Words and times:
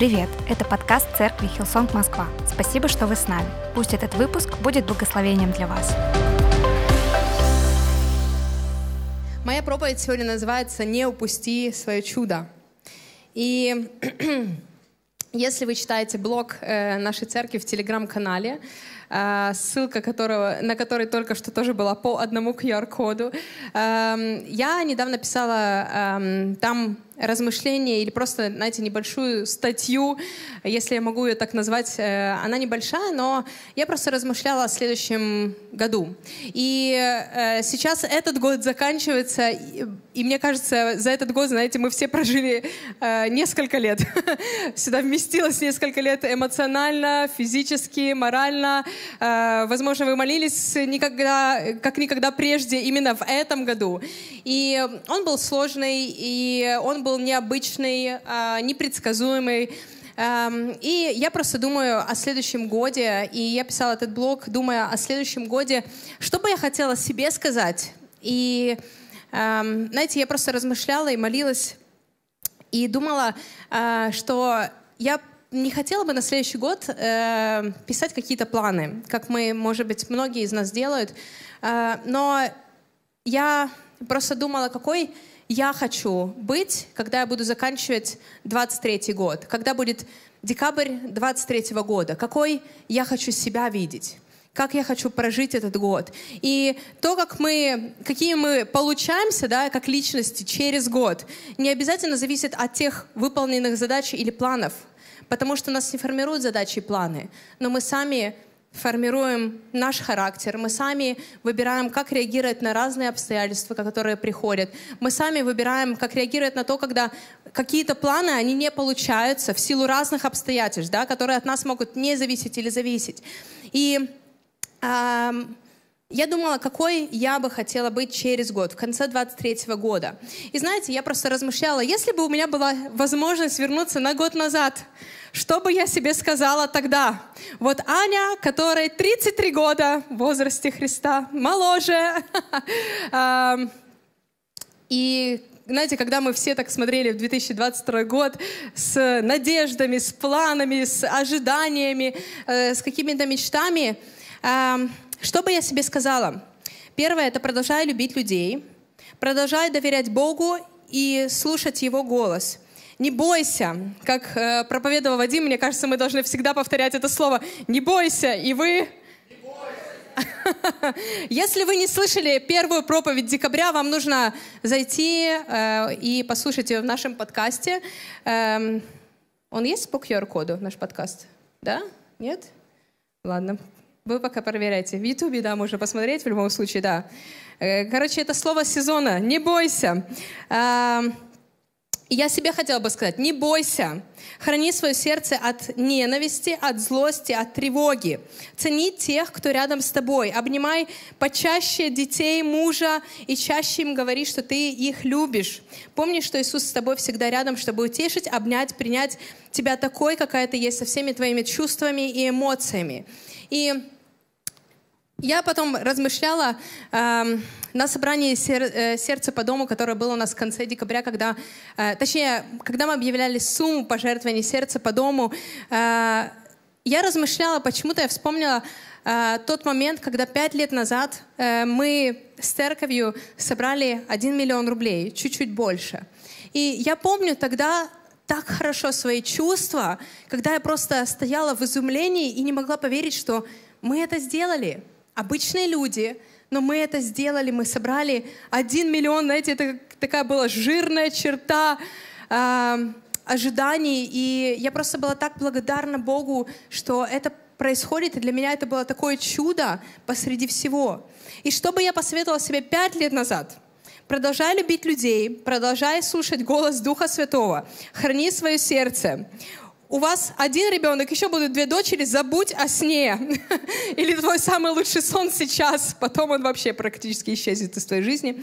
Привет! 0.00 0.30
Это 0.48 0.64
подкаст 0.64 1.14
церкви 1.18 1.46
Hillsong 1.46 1.92
Москва. 1.92 2.26
Спасибо, 2.50 2.88
что 2.88 3.06
вы 3.06 3.16
с 3.16 3.28
нами. 3.28 3.46
Пусть 3.74 3.92
этот 3.92 4.14
выпуск 4.14 4.56
будет 4.60 4.86
благословением 4.86 5.52
для 5.52 5.66
вас. 5.66 5.94
Моя 9.44 9.62
проповедь 9.62 9.98
сегодня 9.98 10.24
называется 10.24 10.86
«Не 10.86 11.04
упусти 11.04 11.70
свое 11.70 12.00
чудо». 12.00 12.46
И 13.34 13.90
если 15.34 15.66
вы 15.66 15.74
читаете 15.74 16.16
блог 16.16 16.56
э, 16.62 16.96
нашей 16.96 17.26
церкви 17.26 17.58
в 17.58 17.66
телеграм-канале, 17.66 18.58
э, 19.10 19.52
ссылка 19.52 20.00
которого, 20.00 20.60
на 20.62 20.76
которой 20.76 21.08
только 21.08 21.34
что 21.34 21.50
тоже 21.50 21.74
была 21.74 21.94
по 21.94 22.16
одному 22.16 22.52
QR-коду, 22.52 23.32
э, 23.74 24.44
я 24.48 24.82
недавно 24.82 25.18
писала 25.18 26.56
там 26.58 26.96
размышление 27.20 28.02
или 28.02 28.10
просто, 28.10 28.50
знаете, 28.50 28.82
небольшую 28.82 29.46
статью, 29.46 30.18
если 30.64 30.94
я 30.94 31.00
могу 31.00 31.26
ее 31.26 31.34
так 31.34 31.52
назвать. 31.54 31.94
Э, 31.98 32.36
она 32.44 32.58
небольшая, 32.58 33.12
но 33.12 33.44
я 33.76 33.86
просто 33.86 34.10
размышляла 34.10 34.64
о 34.64 34.68
следующем 34.68 35.54
году. 35.72 36.14
И 36.42 36.96
э, 36.98 37.62
сейчас 37.62 38.04
этот 38.04 38.38
год 38.38 38.62
заканчивается, 38.62 39.50
и, 39.50 40.24
мне 40.24 40.38
кажется, 40.38 40.94
за 40.96 41.10
этот 41.10 41.32
год, 41.32 41.50
знаете, 41.50 41.78
мы 41.78 41.90
все 41.90 42.08
прожили 42.08 42.64
э, 43.00 43.28
несколько 43.28 43.78
лет. 43.78 44.00
Сюда 44.74 45.00
вместилось 45.00 45.60
несколько 45.60 46.00
лет 46.00 46.24
эмоционально, 46.24 47.28
физически, 47.36 48.12
морально. 48.12 48.84
Возможно, 49.20 50.06
вы 50.06 50.16
молились 50.16 50.74
никогда, 50.74 51.60
как 51.82 51.98
никогда 51.98 52.30
прежде 52.30 52.80
именно 52.80 53.14
в 53.14 53.22
этом 53.22 53.64
году. 53.64 54.00
И 54.44 54.82
он 55.08 55.24
был 55.24 55.38
сложный, 55.38 56.06
и 56.06 56.78
он 56.82 57.02
был 57.02 57.09
был 57.10 57.18
необычный, 57.18 58.18
а, 58.24 58.60
непредсказуемый. 58.60 59.70
И 60.82 61.12
я 61.16 61.30
просто 61.32 61.56
думаю 61.56 62.04
о 62.06 62.14
следующем 62.14 62.68
годе, 62.68 63.28
и 63.32 63.40
я 63.40 63.64
писала 63.64 63.92
этот 63.92 64.12
блог, 64.12 64.50
думая 64.50 64.86
о 64.86 64.96
следующем 64.98 65.46
годе, 65.46 65.82
что 66.18 66.38
бы 66.38 66.50
я 66.50 66.58
хотела 66.58 66.94
себе 66.94 67.30
сказать. 67.30 67.94
И, 68.20 68.76
знаете, 69.32 70.20
я 70.20 70.26
просто 70.26 70.52
размышляла 70.52 71.08
и 71.10 71.16
молилась, 71.16 71.76
и 72.70 72.86
думала, 72.86 73.34
а, 73.70 74.12
что 74.12 74.64
я 74.98 75.20
не 75.50 75.70
хотела 75.70 76.04
бы 76.04 76.12
на 76.12 76.22
следующий 76.22 76.58
год 76.58 76.84
э, 76.88 77.72
писать 77.86 78.12
какие-то 78.14 78.46
планы, 78.46 79.02
как 79.08 79.28
мы, 79.28 79.52
может 79.52 79.86
быть, 79.86 80.08
многие 80.10 80.42
из 80.42 80.52
нас 80.52 80.70
делают, 80.70 81.12
э, 81.62 81.96
но 82.04 82.44
я 83.24 83.68
просто 84.06 84.36
думала, 84.36 84.68
какой 84.68 85.12
я 85.50 85.72
хочу 85.72 86.26
быть, 86.36 86.86
когда 86.94 87.20
я 87.20 87.26
буду 87.26 87.42
заканчивать 87.42 88.18
23 88.44 89.12
год, 89.14 89.46
когда 89.46 89.74
будет 89.74 90.06
декабрь 90.44 90.92
23 91.08 91.74
года, 91.82 92.14
какой 92.14 92.62
я 92.88 93.04
хочу 93.04 93.32
себя 93.32 93.68
видеть 93.68 94.16
как 94.52 94.74
я 94.74 94.82
хочу 94.82 95.10
прожить 95.10 95.54
этот 95.54 95.76
год. 95.76 96.12
И 96.42 96.76
то, 97.00 97.14
как 97.14 97.38
мы, 97.38 97.94
какие 98.04 98.34
мы 98.34 98.64
получаемся, 98.64 99.46
да, 99.46 99.70
как 99.70 99.86
личности 99.86 100.42
через 100.42 100.88
год, 100.88 101.24
не 101.56 101.70
обязательно 101.70 102.16
зависит 102.16 102.54
от 102.56 102.74
тех 102.74 103.06
выполненных 103.14 103.78
задач 103.78 104.12
или 104.12 104.30
планов, 104.30 104.72
потому 105.28 105.54
что 105.54 105.70
нас 105.70 105.92
не 105.92 106.00
формируют 106.00 106.42
задачи 106.42 106.78
и 106.78 106.82
планы, 106.82 107.30
но 107.60 107.70
мы 107.70 107.80
сами 107.80 108.34
формируем 108.72 109.60
наш 109.72 110.00
характер, 110.00 110.56
мы 110.56 110.68
сами 110.68 111.18
выбираем, 111.42 111.90
как 111.90 112.12
реагировать 112.12 112.62
на 112.62 112.72
разные 112.72 113.08
обстоятельства, 113.08 113.74
которые 113.74 114.16
приходят. 114.16 114.70
Мы 115.00 115.10
сами 115.10 115.42
выбираем, 115.42 115.96
как 115.96 116.14
реагировать 116.14 116.54
на 116.54 116.64
то, 116.64 116.78
когда 116.78 117.10
какие-то 117.52 117.94
планы, 117.94 118.30
они 118.30 118.54
не 118.54 118.70
получаются 118.70 119.54
в 119.54 119.60
силу 119.60 119.86
разных 119.86 120.24
обстоятельств, 120.24 120.92
да, 120.92 121.04
которые 121.04 121.36
от 121.36 121.44
нас 121.44 121.64
могут 121.64 121.96
не 121.96 122.16
зависеть 122.16 122.58
или 122.58 122.68
зависеть. 122.68 123.22
И 123.72 124.08
э, 124.80 125.32
я 126.10 126.26
думала, 126.26 126.58
какой 126.58 127.08
я 127.12 127.38
бы 127.38 127.48
хотела 127.48 127.88
быть 127.88 128.12
через 128.12 128.50
год, 128.50 128.72
в 128.72 128.76
конце 128.76 129.06
23 129.06 129.76
года. 129.76 130.18
И 130.50 130.58
знаете, 130.58 130.92
я 130.92 131.04
просто 131.04 131.28
размышляла, 131.28 131.78
если 131.78 132.10
бы 132.10 132.26
у 132.26 132.28
меня 132.28 132.48
была 132.48 132.74
возможность 132.90 133.60
вернуться 133.60 134.00
на 134.00 134.14
год 134.14 134.34
назад, 134.34 134.84
что 135.32 135.60
бы 135.60 135.72
я 135.72 135.86
себе 135.86 136.12
сказала 136.12 136.66
тогда? 136.66 137.22
Вот 137.60 137.80
Аня, 137.86 138.36
которой 138.42 138.88
33 138.88 139.52
года 139.52 140.02
в 140.10 140.16
возрасте 140.16 140.72
Христа, 140.72 141.28
моложе. 141.30 142.16
И 144.88 145.40
знаете, 145.66 145.96
когда 145.96 146.20
мы 146.20 146.32
все 146.32 146.56
так 146.56 146.68
смотрели 146.68 147.12
в 147.12 147.18
2022 147.18 148.02
год 148.02 148.36
с 148.74 149.20
надеждами, 149.22 149.98
с 149.98 150.12
планами, 150.12 150.82
с 150.82 151.06
ожиданиями, 151.06 152.16
э, 152.48 152.74
с 152.74 152.82
какими-то 152.82 153.24
мечтами, 153.26 153.96
что 155.20 155.42
бы 155.42 155.52
я 155.52 155.60
себе 155.60 155.82
сказала? 155.82 156.42
Первое— 156.96 157.28
это 157.28 157.40
продолжай 157.40 157.86
любить 157.86 158.16
людей, 158.16 158.64
продолжай 159.18 159.70
доверять 159.70 160.10
Богу 160.10 160.56
и 160.88 161.26
слушать 161.30 161.82
Его 161.82 162.02
голос— 162.02 162.58
не 163.00 163.10
бойся. 163.10 163.76
Как 164.04 164.36
э, 164.36 164.64
проповедовал 164.64 165.16
Вадим, 165.16 165.46
мне 165.46 165.56
кажется, 165.56 165.86
мы 165.86 165.96
должны 165.96 166.22
всегда 166.22 166.52
повторять 166.52 166.94
это 166.94 167.08
слово. 167.08 167.40
Не 167.66 167.80
бойся. 167.80 168.34
И 168.34 168.52
вы... 168.52 168.90
Если 171.30 171.64
вы 171.64 171.76
не 171.76 171.86
слышали 171.86 172.38
первую 172.38 172.82
проповедь 172.82 173.24
декабря, 173.24 173.72
вам 173.72 173.88
нужно 173.88 174.34
зайти 174.62 175.28
э, 175.30 175.94
и 175.94 176.22
послушать 176.22 176.68
ее 176.70 176.82
в 176.82 176.84
нашем 176.84 177.14
подкасте. 177.14 177.80
Э, 178.26 178.80
он 179.50 179.64
есть 179.64 179.90
по 179.90 179.96
QR-коду, 179.96 180.58
наш 180.60 180.76
подкаст? 180.76 181.26
Да? 181.62 181.80
Нет? 182.18 182.48
Ладно. 183.24 183.56
Вы 184.10 184.18
пока 184.18 184.42
проверяйте. 184.42 184.96
В 184.96 185.04
Ютубе, 185.04 185.40
да, 185.40 185.54
можно 185.54 185.78
посмотреть 185.78 186.24
в 186.24 186.26
любом 186.26 186.50
случае, 186.50 186.82
да. 186.82 187.04
Э, 187.60 187.84
короче, 187.84 188.20
это 188.22 188.34
слово 188.34 188.64
сезона. 188.64 189.20
Не 189.20 189.38
бойся. 189.38 190.04
Я 192.12 192.28
себе 192.28 192.52
хотела 192.52 192.80
бы 192.80 192.90
сказать, 192.90 193.18
не 193.18 193.32
бойся, 193.32 194.02
храни 194.40 194.72
свое 194.72 194.94
сердце 194.94 195.36
от 195.36 195.76
ненависти, 195.76 196.58
от 196.60 196.80
злости, 196.80 197.30
от 197.30 197.54
тревоги. 197.54 198.18
Цени 198.56 198.90
тех, 198.90 199.30
кто 199.30 199.52
рядом 199.52 199.80
с 199.80 199.92
тобой. 199.92 200.30
Обнимай 200.30 200.88
почаще 201.20 201.88
детей, 201.88 202.42
мужа 202.42 203.02
и 203.28 203.36
чаще 203.36 203.82
им 203.82 203.94
говори, 203.94 204.24
что 204.24 204.42
ты 204.42 204.72
их 204.72 205.04
любишь. 205.04 205.62
Помни, 205.94 206.18
что 206.18 206.42
Иисус 206.42 206.64
с 206.64 206.72
тобой 206.72 206.96
всегда 206.96 207.30
рядом, 207.30 207.56
чтобы 207.56 207.84
утешить, 207.84 208.26
обнять, 208.26 208.74
принять 208.74 209.16
тебя 209.52 209.76
такой, 209.76 210.16
какая 210.16 210.48
ты 210.48 210.56
есть, 210.56 210.78
со 210.78 210.84
всеми 210.84 211.12
твоими 211.12 211.42
чувствами 211.42 212.10
и 212.10 212.28
эмоциями. 212.28 213.06
И 213.50 213.72
я 215.22 215.42
потом 215.42 215.76
размышляла 215.76 216.56
э, 216.92 217.38
на 217.72 217.88
собрании 217.88 218.34
сер, 218.34 218.62
э, 218.62 218.96
«Сердце 218.96 219.32
по 219.32 219.44
дому», 219.44 219.66
которое 219.66 219.94
было 219.94 220.14
у 220.14 220.16
нас 220.16 220.32
в 220.32 220.36
конце 220.36 220.66
декабря, 220.66 221.02
когда, 221.02 221.36
э, 221.76 221.94
точнее, 221.96 222.44
когда 222.64 222.86
мы 222.86 222.94
объявляли 222.94 223.38
сумму 223.38 223.84
пожертвований 223.84 224.42
«Сердце 224.42 224.80
по 224.80 224.92
дому», 224.92 225.32
э, 225.70 226.28
я 226.84 227.02
размышляла, 227.02 227.60
почему-то 227.60 228.00
я 228.00 228.08
вспомнила 228.08 228.62
э, 229.04 229.38
тот 229.46 229.64
момент, 229.64 230.00
когда 230.00 230.26
пять 230.26 230.54
лет 230.54 230.72
назад 230.72 231.22
э, 231.36 231.64
мы 231.64 232.22
с 232.38 232.48
церковью 232.48 233.14
собрали 233.36 234.02
1 234.08 234.36
миллион 234.36 234.68
рублей, 234.68 235.10
чуть-чуть 235.10 235.52
больше. 235.52 236.06
И 236.52 236.58
я 236.58 236.96
помню 236.96 237.36
тогда 237.36 237.88
так 238.26 238.46
хорошо 238.46 238.92
свои 238.92 239.22
чувства, 239.22 239.98
когда 240.28 240.54
я 240.54 240.60
просто 240.60 241.04
стояла 241.04 241.54
в 241.54 241.62
изумлении 241.62 242.30
и 242.30 242.42
не 242.42 242.52
могла 242.52 242.76
поверить, 242.76 243.14
что 243.14 243.46
мы 243.82 244.00
это 244.02 244.18
сделали 244.18 244.82
обычные 245.14 245.66
люди, 245.66 246.20
но 246.50 246.60
мы 246.60 246.78
это 246.78 247.00
сделали, 247.00 247.50
мы 247.50 247.64
собрали 247.64 248.26
один 248.50 248.90
миллион, 248.90 249.24
знаете, 249.24 249.52
это 249.52 249.78
такая 249.98 250.24
была 250.24 250.48
жирная 250.48 251.10
черта 251.10 251.78
э, 252.28 252.92
ожиданий, 253.24 254.08
и 254.10 254.56
я 254.58 254.72
просто 254.72 254.98
была 254.98 255.14
так 255.14 255.38
благодарна 255.38 255.98
Богу, 255.98 256.48
что 256.68 257.04
это 257.04 257.32
происходит, 257.56 258.16
и 258.16 258.20
для 258.20 258.32
меня 258.32 258.52
это 258.52 258.66
было 258.66 258.84
такое 258.84 259.16
чудо 259.16 259.80
посреди 260.06 260.46
всего. 260.46 261.06
И 261.42 261.50
что 261.50 261.72
бы 261.72 261.82
я 261.82 261.92
посоветовала 261.92 262.40
себе 262.40 262.62
пять 262.62 262.94
лет 262.94 263.12
назад? 263.12 263.58
Продолжай 264.08 264.56
любить 264.56 264.84
людей, 264.84 265.30
продолжай 265.30 266.02
слушать 266.02 266.42
голос 266.42 266.80
Духа 266.80 267.06
Святого, 267.06 267.68
храни 267.92 268.30
свое 268.32 268.58
сердце, 268.58 269.28
у 269.90 269.98
вас 269.98 270.32
один 270.36 270.72
ребенок, 270.72 271.10
еще 271.10 271.28
будут 271.28 271.52
две 271.52 271.66
дочери, 271.66 272.04
забудь 272.04 272.52
о 272.52 272.68
сне. 272.68 273.18
Или 273.96 274.14
твой 274.14 274.38
самый 274.38 274.70
лучший 274.70 275.02
сон 275.02 275.32
сейчас, 275.32 275.96
потом 275.98 276.30
он 276.30 276.42
вообще 276.42 276.72
практически 276.72 277.34
исчезнет 277.34 277.76
из 277.76 277.84
твоей 277.84 278.04
жизни. 278.04 278.42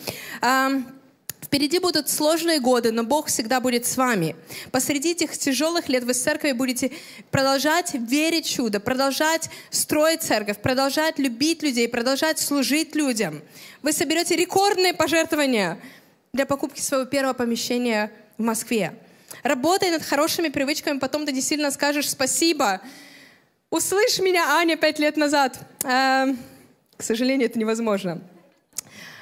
Впереди 1.42 1.80
будут 1.80 2.10
сложные 2.10 2.60
годы, 2.60 2.92
но 2.92 3.06
Бог 3.06 3.28
всегда 3.28 3.62
будет 3.62 3.86
с 3.86 3.96
вами. 3.96 4.36
Посреди 4.72 5.12
этих 5.12 5.38
тяжелых 5.38 5.88
лет 5.88 6.04
вы 6.04 6.14
с 6.14 6.22
церковью 6.22 6.58
будете 6.58 6.92
продолжать 7.32 7.94
верить 7.94 8.46
чудо, 8.46 8.82
продолжать 8.82 9.50
строить 9.70 10.24
церковь, 10.24 10.58
продолжать 10.58 11.18
любить 11.18 11.64
людей, 11.64 11.88
продолжать 11.88 12.40
служить 12.40 12.94
людям. 12.94 13.42
Вы 13.82 13.94
соберете 13.94 14.36
рекордные 14.36 14.94
пожертвования 14.94 15.80
для 16.34 16.46
покупки 16.46 16.82
своего 16.82 17.06
первого 17.06 17.34
помещения 17.34 18.12
в 18.38 18.44
Москве. 18.44 19.00
Работай 19.44 19.92
над 19.92 20.04
хорошими 20.04 20.50
привычками, 20.50 21.00
потом 21.00 21.26
ты 21.26 21.32
действительно 21.32 21.72
скажешь 21.72 22.10
спасибо. 22.10 22.82
Услышь 23.70 24.20
меня, 24.20 24.56
Аня, 24.58 24.78
пять 24.78 25.00
лет 25.00 25.18
назад. 25.18 25.60
Э, 25.84 26.34
к 26.96 27.04
сожалению, 27.04 27.48
это 27.48 27.60
невозможно. 27.60 28.22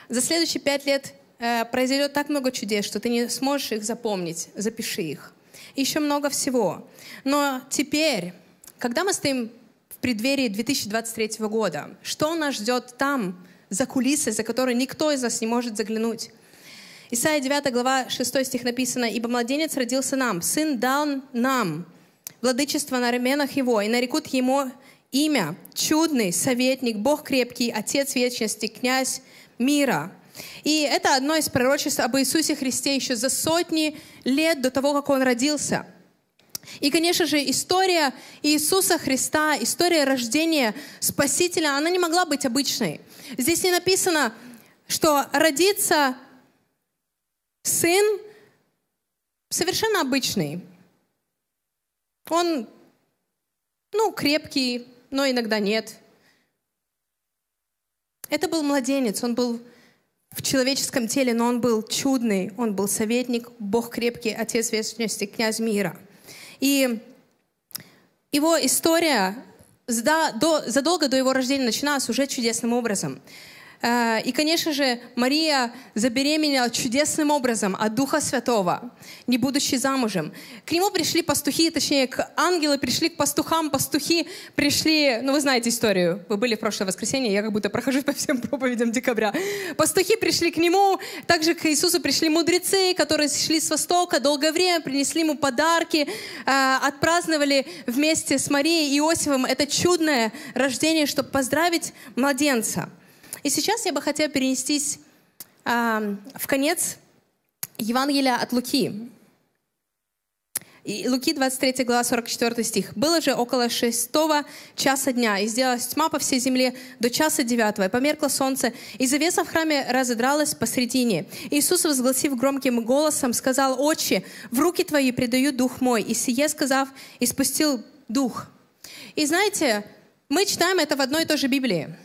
За 0.08 0.22
следующие 0.22 0.62
пять 0.62 0.86
лет 0.86 1.14
э, 1.40 1.66
произойдет 1.66 2.14
так 2.14 2.30
много 2.30 2.52
чудес, 2.52 2.86
что 2.86 3.00
ты 3.00 3.10
не 3.10 3.30
сможешь 3.30 3.72
их 3.72 3.84
запомнить. 3.84 4.50
Запиши 4.56 5.02
их. 5.02 5.34
Еще 5.76 6.00
много 6.00 6.30
всего. 6.30 6.88
Но 7.24 7.62
теперь, 7.70 8.34
когда 8.78 9.04
мы 9.04 9.14
стоим 9.14 9.52
в 9.90 9.98
преддверии 9.98 10.48
2023 10.48 11.48
года, 11.48 11.90
что 12.04 12.34
нас 12.36 12.56
ждет 12.56 12.96
там, 12.98 13.46
за 13.70 13.86
кулисой, 13.88 14.32
за 14.32 14.44
которой 14.44 14.76
никто 14.76 15.12
из 15.12 15.24
нас 15.24 15.42
не 15.42 15.48
может 15.48 15.76
заглянуть? 15.76 16.30
Исайя 17.12 17.40
9 17.40 17.72
глава 17.72 18.10
6 18.10 18.46
стих 18.46 18.64
написано, 18.64 19.06
«Ибо 19.06 19.30
младенец 19.30 19.76
родился 19.78 20.16
нам, 20.16 20.42
сын 20.42 20.80
дал 20.80 21.22
нам, 21.34 21.86
владычество 22.42 22.98
на 22.98 23.12
раменах 23.12 23.52
его, 23.52 23.80
и 23.80 23.88
нарекут 23.88 24.26
ему 24.28 24.72
имя, 25.12 25.56
чудный, 25.76 26.34
советник, 26.34 26.98
Бог 26.98 27.22
крепкий, 27.24 27.70
Отец 27.70 28.16
вечности, 28.16 28.66
князь 28.68 29.22
мира». 29.60 30.12
И 30.64 30.82
это 30.82 31.16
одно 31.16 31.36
из 31.36 31.48
пророчеств 31.48 32.00
об 32.00 32.18
Иисусе 32.18 32.56
Христе 32.56 32.96
еще 32.96 33.16
за 33.16 33.30
сотни 33.30 34.00
лет 34.24 34.62
до 34.62 34.72
того, 34.72 34.94
как 34.94 35.10
Он 35.10 35.22
родился. 35.22 35.86
И, 36.80 36.90
конечно 36.90 37.28
же, 37.28 37.38
история 37.38 38.16
Иисуса 38.42 38.98
Христа, 38.98 39.56
история 39.62 40.06
рождения 40.06 40.74
Спасителя, 41.00 41.78
она 41.78 41.92
не 41.92 42.00
могла 42.00 42.26
быть 42.26 42.48
обычной. 42.48 43.00
Здесь 43.38 43.64
не 43.64 43.72
написано, 43.72 44.34
что 44.88 45.28
родится 45.32 46.18
сын 47.66 48.20
совершенно 49.50 50.02
обычный. 50.02 50.62
Он, 52.30 52.68
ну, 53.92 54.12
крепкий, 54.12 54.88
но 55.10 55.30
иногда 55.30 55.60
нет. 55.60 55.98
Это 58.30 58.48
был 58.48 58.64
младенец, 58.64 59.24
он 59.24 59.36
был 59.36 59.60
в 60.32 60.42
человеческом 60.42 61.08
теле, 61.08 61.34
но 61.34 61.46
он 61.46 61.62
был 61.62 61.84
чудный, 61.84 62.52
он 62.58 62.76
был 62.76 62.88
советник, 62.88 63.50
Бог 63.60 63.92
крепкий, 63.92 64.34
Отец 64.34 64.72
вечности, 64.72 65.26
князь 65.26 65.60
мира. 65.60 65.98
И 66.60 67.00
его 68.32 68.58
история 68.64 69.44
задолго 69.88 71.08
до 71.08 71.18
его 71.18 71.34
рождения 71.34 71.66
начиналась 71.66 72.10
уже 72.10 72.28
чудесным 72.28 72.74
образом. 72.74 73.22
Э, 73.82 74.22
и, 74.24 74.32
конечно 74.32 74.74
же, 74.74 75.00
Мария 75.16 75.72
забеременела 75.94 76.70
чудесным 76.70 77.32
образом 77.32 77.76
от 77.80 77.96
Духа 77.96 78.22
Святого, 78.22 78.92
не 79.28 79.38
будучи 79.38 79.76
замужем. 79.76 80.32
К 80.66 80.72
нему 80.72 80.92
пришли 80.92 81.22
пастухи, 81.22 81.70
точнее, 81.70 82.08
к 82.08 82.32
ангелы 82.36 82.78
пришли 82.78 83.10
к 83.10 83.18
пастухам, 83.18 83.70
пастухи 83.70 84.28
пришли, 84.56 85.20
ну 85.22 85.34
вы 85.34 85.42
знаете 85.42 85.70
историю, 85.70 86.26
вы 86.30 86.38
были 86.38 86.56
в 86.56 86.60
прошлое 86.60 86.88
воскресенье, 86.88 87.32
я 87.32 87.42
как 87.42 87.52
будто 87.52 87.70
прохожу 87.70 88.04
по 88.04 88.14
всем 88.14 88.40
проповедям 88.40 88.92
декабря. 88.92 89.34
Пастухи 89.78 90.16
пришли 90.16 90.52
к 90.52 90.58
нему, 90.58 91.00
также 91.28 91.54
к 91.54 91.66
Иисусу 91.66 92.02
пришли 92.02 92.30
мудрецы, 92.30 92.94
которые 92.94 93.30
шли 93.30 93.60
с 93.60 93.70
востока 93.70 94.20
долгое 94.20 94.52
время, 94.52 94.82
принесли 94.82 95.22
ему 95.22 95.36
подарки, 95.36 96.08
э, 96.46 96.78
отпраздновали 96.82 97.68
вместе 97.86 98.38
с 98.38 98.50
Марией 98.50 98.96
и 98.96 99.00
Иосифом 99.00 99.46
это 99.46 99.68
чудное 99.68 100.32
рождение, 100.54 101.06
чтобы 101.06 101.30
поздравить 101.30 101.94
младенца. 102.16 102.90
И 103.46 103.50
сейчас 103.52 103.86
я 103.86 103.94
бы 103.94 104.02
хотела 104.02 104.28
перенестись 104.28 104.98
э, 105.66 106.16
в 106.34 106.48
конец 106.48 106.98
Евангелия 107.78 108.38
от 108.38 108.52
Луки. 108.52 109.12
И 110.84 111.08
Луки 111.08 111.32
23 111.32 111.86
глава 111.86 112.04
44 112.04 112.64
стих. 112.64 112.98
«Было 112.98 113.22
же 113.22 113.36
около 113.36 113.70
шестого 113.70 114.46
часа 114.76 115.12
дня, 115.12 115.38
и 115.38 115.46
сделалась 115.46 115.86
тьма 115.86 116.10
по 116.10 116.18
всей 116.18 116.40
земле 116.40 116.74
до 117.00 117.12
часа 117.12 117.44
девятого, 117.44 117.86
и 117.86 117.90
померкло 117.90 118.30
солнце, 118.30 118.74
и 118.98 119.06
завеса 119.06 119.44
в 119.44 119.48
храме 119.48 119.86
разодралась 119.92 120.56
посредине. 120.56 121.28
Иисус, 121.52 121.86
возгласив 121.86 122.36
громким 122.36 122.84
голосом, 122.84 123.32
сказал, 123.32 123.80
«Отче, 123.80 124.24
в 124.50 124.60
руки 124.60 124.84
Твои 124.84 125.12
предаю 125.12 125.54
Дух 125.54 125.82
мой». 125.82 126.02
И 126.02 126.16
сие 126.16 126.50
сказав, 126.50 126.90
испустил 127.20 127.84
Дух. 128.08 128.48
И 129.14 129.24
знаете, 129.28 129.86
мы 130.30 130.48
читаем 130.48 130.80
это 130.80 130.96
в 130.96 131.02
одной 131.02 131.22
и 131.22 131.26
той 131.28 131.38
же 131.38 131.46
Библии. 131.46 131.96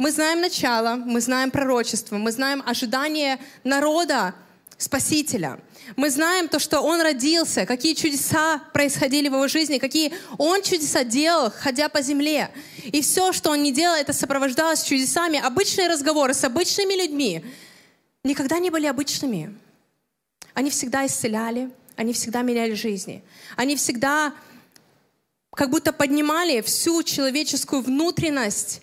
Мы 0.00 0.12
знаем 0.12 0.40
начало, 0.40 0.96
мы 0.96 1.20
знаем 1.20 1.50
пророчество, 1.50 2.16
мы 2.16 2.32
знаем 2.32 2.62
ожидание 2.64 3.38
народа 3.64 4.34
Спасителя. 4.78 5.60
Мы 5.94 6.08
знаем 6.08 6.48
то, 6.48 6.58
что 6.58 6.80
Он 6.80 7.02
родился, 7.02 7.66
какие 7.66 7.92
чудеса 7.92 8.62
происходили 8.72 9.28
в 9.28 9.34
Его 9.34 9.46
жизни, 9.46 9.76
какие 9.76 10.14
Он 10.38 10.62
чудеса 10.62 11.04
делал, 11.04 11.50
ходя 11.50 11.90
по 11.90 12.00
земле. 12.00 12.50
И 12.82 13.02
все, 13.02 13.34
что 13.34 13.50
Он 13.50 13.62
не 13.62 13.72
делал, 13.72 13.94
это 13.94 14.14
сопровождалось 14.14 14.84
чудесами. 14.84 15.38
Обычные 15.38 15.88
разговоры 15.88 16.32
с 16.32 16.44
обычными 16.44 16.94
людьми 16.94 17.44
никогда 18.24 18.58
не 18.58 18.70
были 18.70 18.86
обычными. 18.86 19.54
Они 20.54 20.70
всегда 20.70 21.04
исцеляли, 21.04 21.68
они 21.96 22.14
всегда 22.14 22.40
меняли 22.40 22.72
жизни. 22.72 23.22
Они 23.54 23.76
всегда 23.76 24.32
как 25.54 25.68
будто 25.68 25.92
поднимали 25.92 26.62
всю 26.62 27.02
человеческую 27.02 27.82
внутренность 27.82 28.80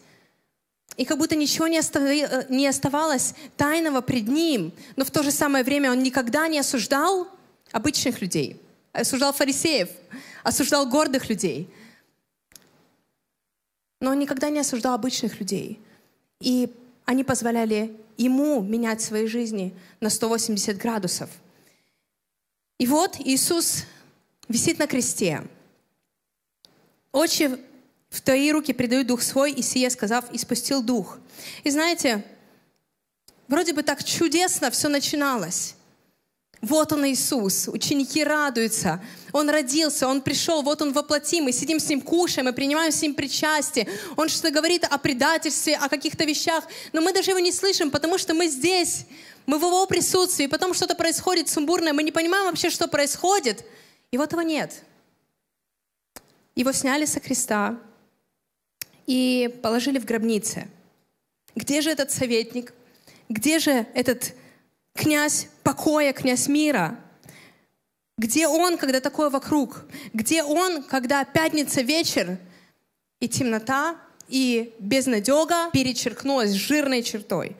и 0.98 1.06
как 1.06 1.20
будто 1.20 1.36
ничего 1.36 1.68
э, 1.68 2.46
не 2.50 2.68
оставалось 2.68 3.36
тайного 3.56 4.02
пред 4.02 4.28
ним. 4.28 4.74
Но 4.96 5.06
в 5.06 5.12
то 5.12 5.24
же 5.24 5.32
самое 5.32 5.64
время 5.64 5.92
он 5.92 6.02
никогда 6.02 6.48
не 6.48 6.60
осуждал 6.60 7.28
обычных 7.72 8.20
людей. 8.20 8.60
Осуждал 8.94 9.32
фарисеев, 9.32 9.90
осуждал 10.44 10.90
гордых 10.90 11.30
людей. 11.30 11.70
Но 14.02 14.12
он 14.12 14.20
никогда 14.20 14.50
не 14.50 14.60
осуждал 14.60 14.96
обычных 14.96 15.40
людей. 15.40 15.80
И 16.40 16.74
они 17.06 17.24
позволяли 17.24 17.96
ему 18.18 18.62
менять 18.62 19.02
свои 19.02 19.28
жизни 19.28 19.74
на 20.00 20.10
180 20.10 20.78
градусов. 20.78 21.30
И 22.80 22.88
вот 22.88 23.18
Иисус 23.20 23.86
висит 24.48 24.80
на 24.80 24.88
кресте. 24.88 25.44
Очи 27.12 27.58
в 28.10 28.22
твои 28.22 28.52
руки 28.52 28.74
предаю 28.74 29.06
дух 29.06 29.22
свой, 29.22 29.52
и 29.52 29.62
сие, 29.62 29.90
сказав, 29.90 30.32
и 30.32 30.38
спустил 30.38 30.82
дух. 30.82 31.20
И 31.64 31.70
знаете, 31.70 32.24
вроде 33.48 33.74
бы 33.74 33.84
так 33.84 34.04
чудесно 34.04 34.72
все 34.72 34.88
начиналось. 34.88 35.76
Вот 36.62 36.92
он 36.92 37.06
Иисус, 37.06 37.68
ученики 37.68 38.24
радуются, 38.24 39.04
Он 39.32 39.48
родился, 39.50 40.08
Он 40.08 40.22
пришел, 40.22 40.64
вот 40.64 40.82
Он 40.82 40.92
воплоти, 40.92 41.40
мы 41.40 41.52
сидим 41.52 41.80
с 41.80 41.88
Ним, 41.88 42.02
кушаем, 42.02 42.46
мы 42.46 42.54
принимаем 42.54 42.92
с 42.92 43.02
Ним 43.02 43.14
причастие. 43.14 43.88
Он 44.16 44.28
что-то 44.28 44.50
говорит 44.50 44.84
о 44.84 44.98
предательстве, 44.98 45.76
о 45.76 45.88
каких-то 45.88 46.24
вещах, 46.24 46.64
но 46.94 47.02
мы 47.02 47.14
даже 47.14 47.30
Его 47.30 47.40
не 47.40 47.52
слышим, 47.52 47.92
потому 47.92 48.18
что 48.18 48.34
мы 48.34 48.48
здесь, 48.48 49.06
мы 49.46 49.60
в 49.60 49.62
Его 49.62 49.86
присутствии, 49.86 50.48
потом 50.48 50.74
что-то 50.74 50.96
происходит 50.96 51.48
сумбурное, 51.48 51.94
мы 51.94 52.02
не 52.02 52.12
понимаем 52.12 52.46
вообще, 52.46 52.72
что 52.72 52.88
происходит. 52.88 53.64
И 54.10 54.18
вот 54.18 54.32
его 54.32 54.42
нет. 54.42 54.84
Его 56.56 56.72
сняли 56.72 57.06
со 57.06 57.20
креста, 57.20 57.78
и 59.08 59.50
положили 59.64 59.98
в 59.98 60.06
гробнице. 60.06 60.68
Где 61.56 61.82
же 61.82 61.90
этот 61.90 62.12
советник? 62.12 62.74
Где 63.30 63.58
же 63.58 63.88
этот 63.96 64.36
князь 64.94 65.48
покоя, 65.64 66.14
князь 66.14 66.48
мира? 66.48 67.00
Где 68.18 68.48
он, 68.48 68.78
когда 68.78 69.00
такое 69.00 69.30
вокруг? 69.30 69.86
Где 70.14 70.44
он, 70.44 70.84
когда 70.84 71.24
пятница 71.24 71.82
вечер 71.82 72.38
и 73.20 73.28
темнота, 73.28 73.96
и 74.28 74.74
безнадега 74.80 75.72
перечеркнулась 75.72 76.52
жирной 76.52 77.02
чертой? 77.02 77.56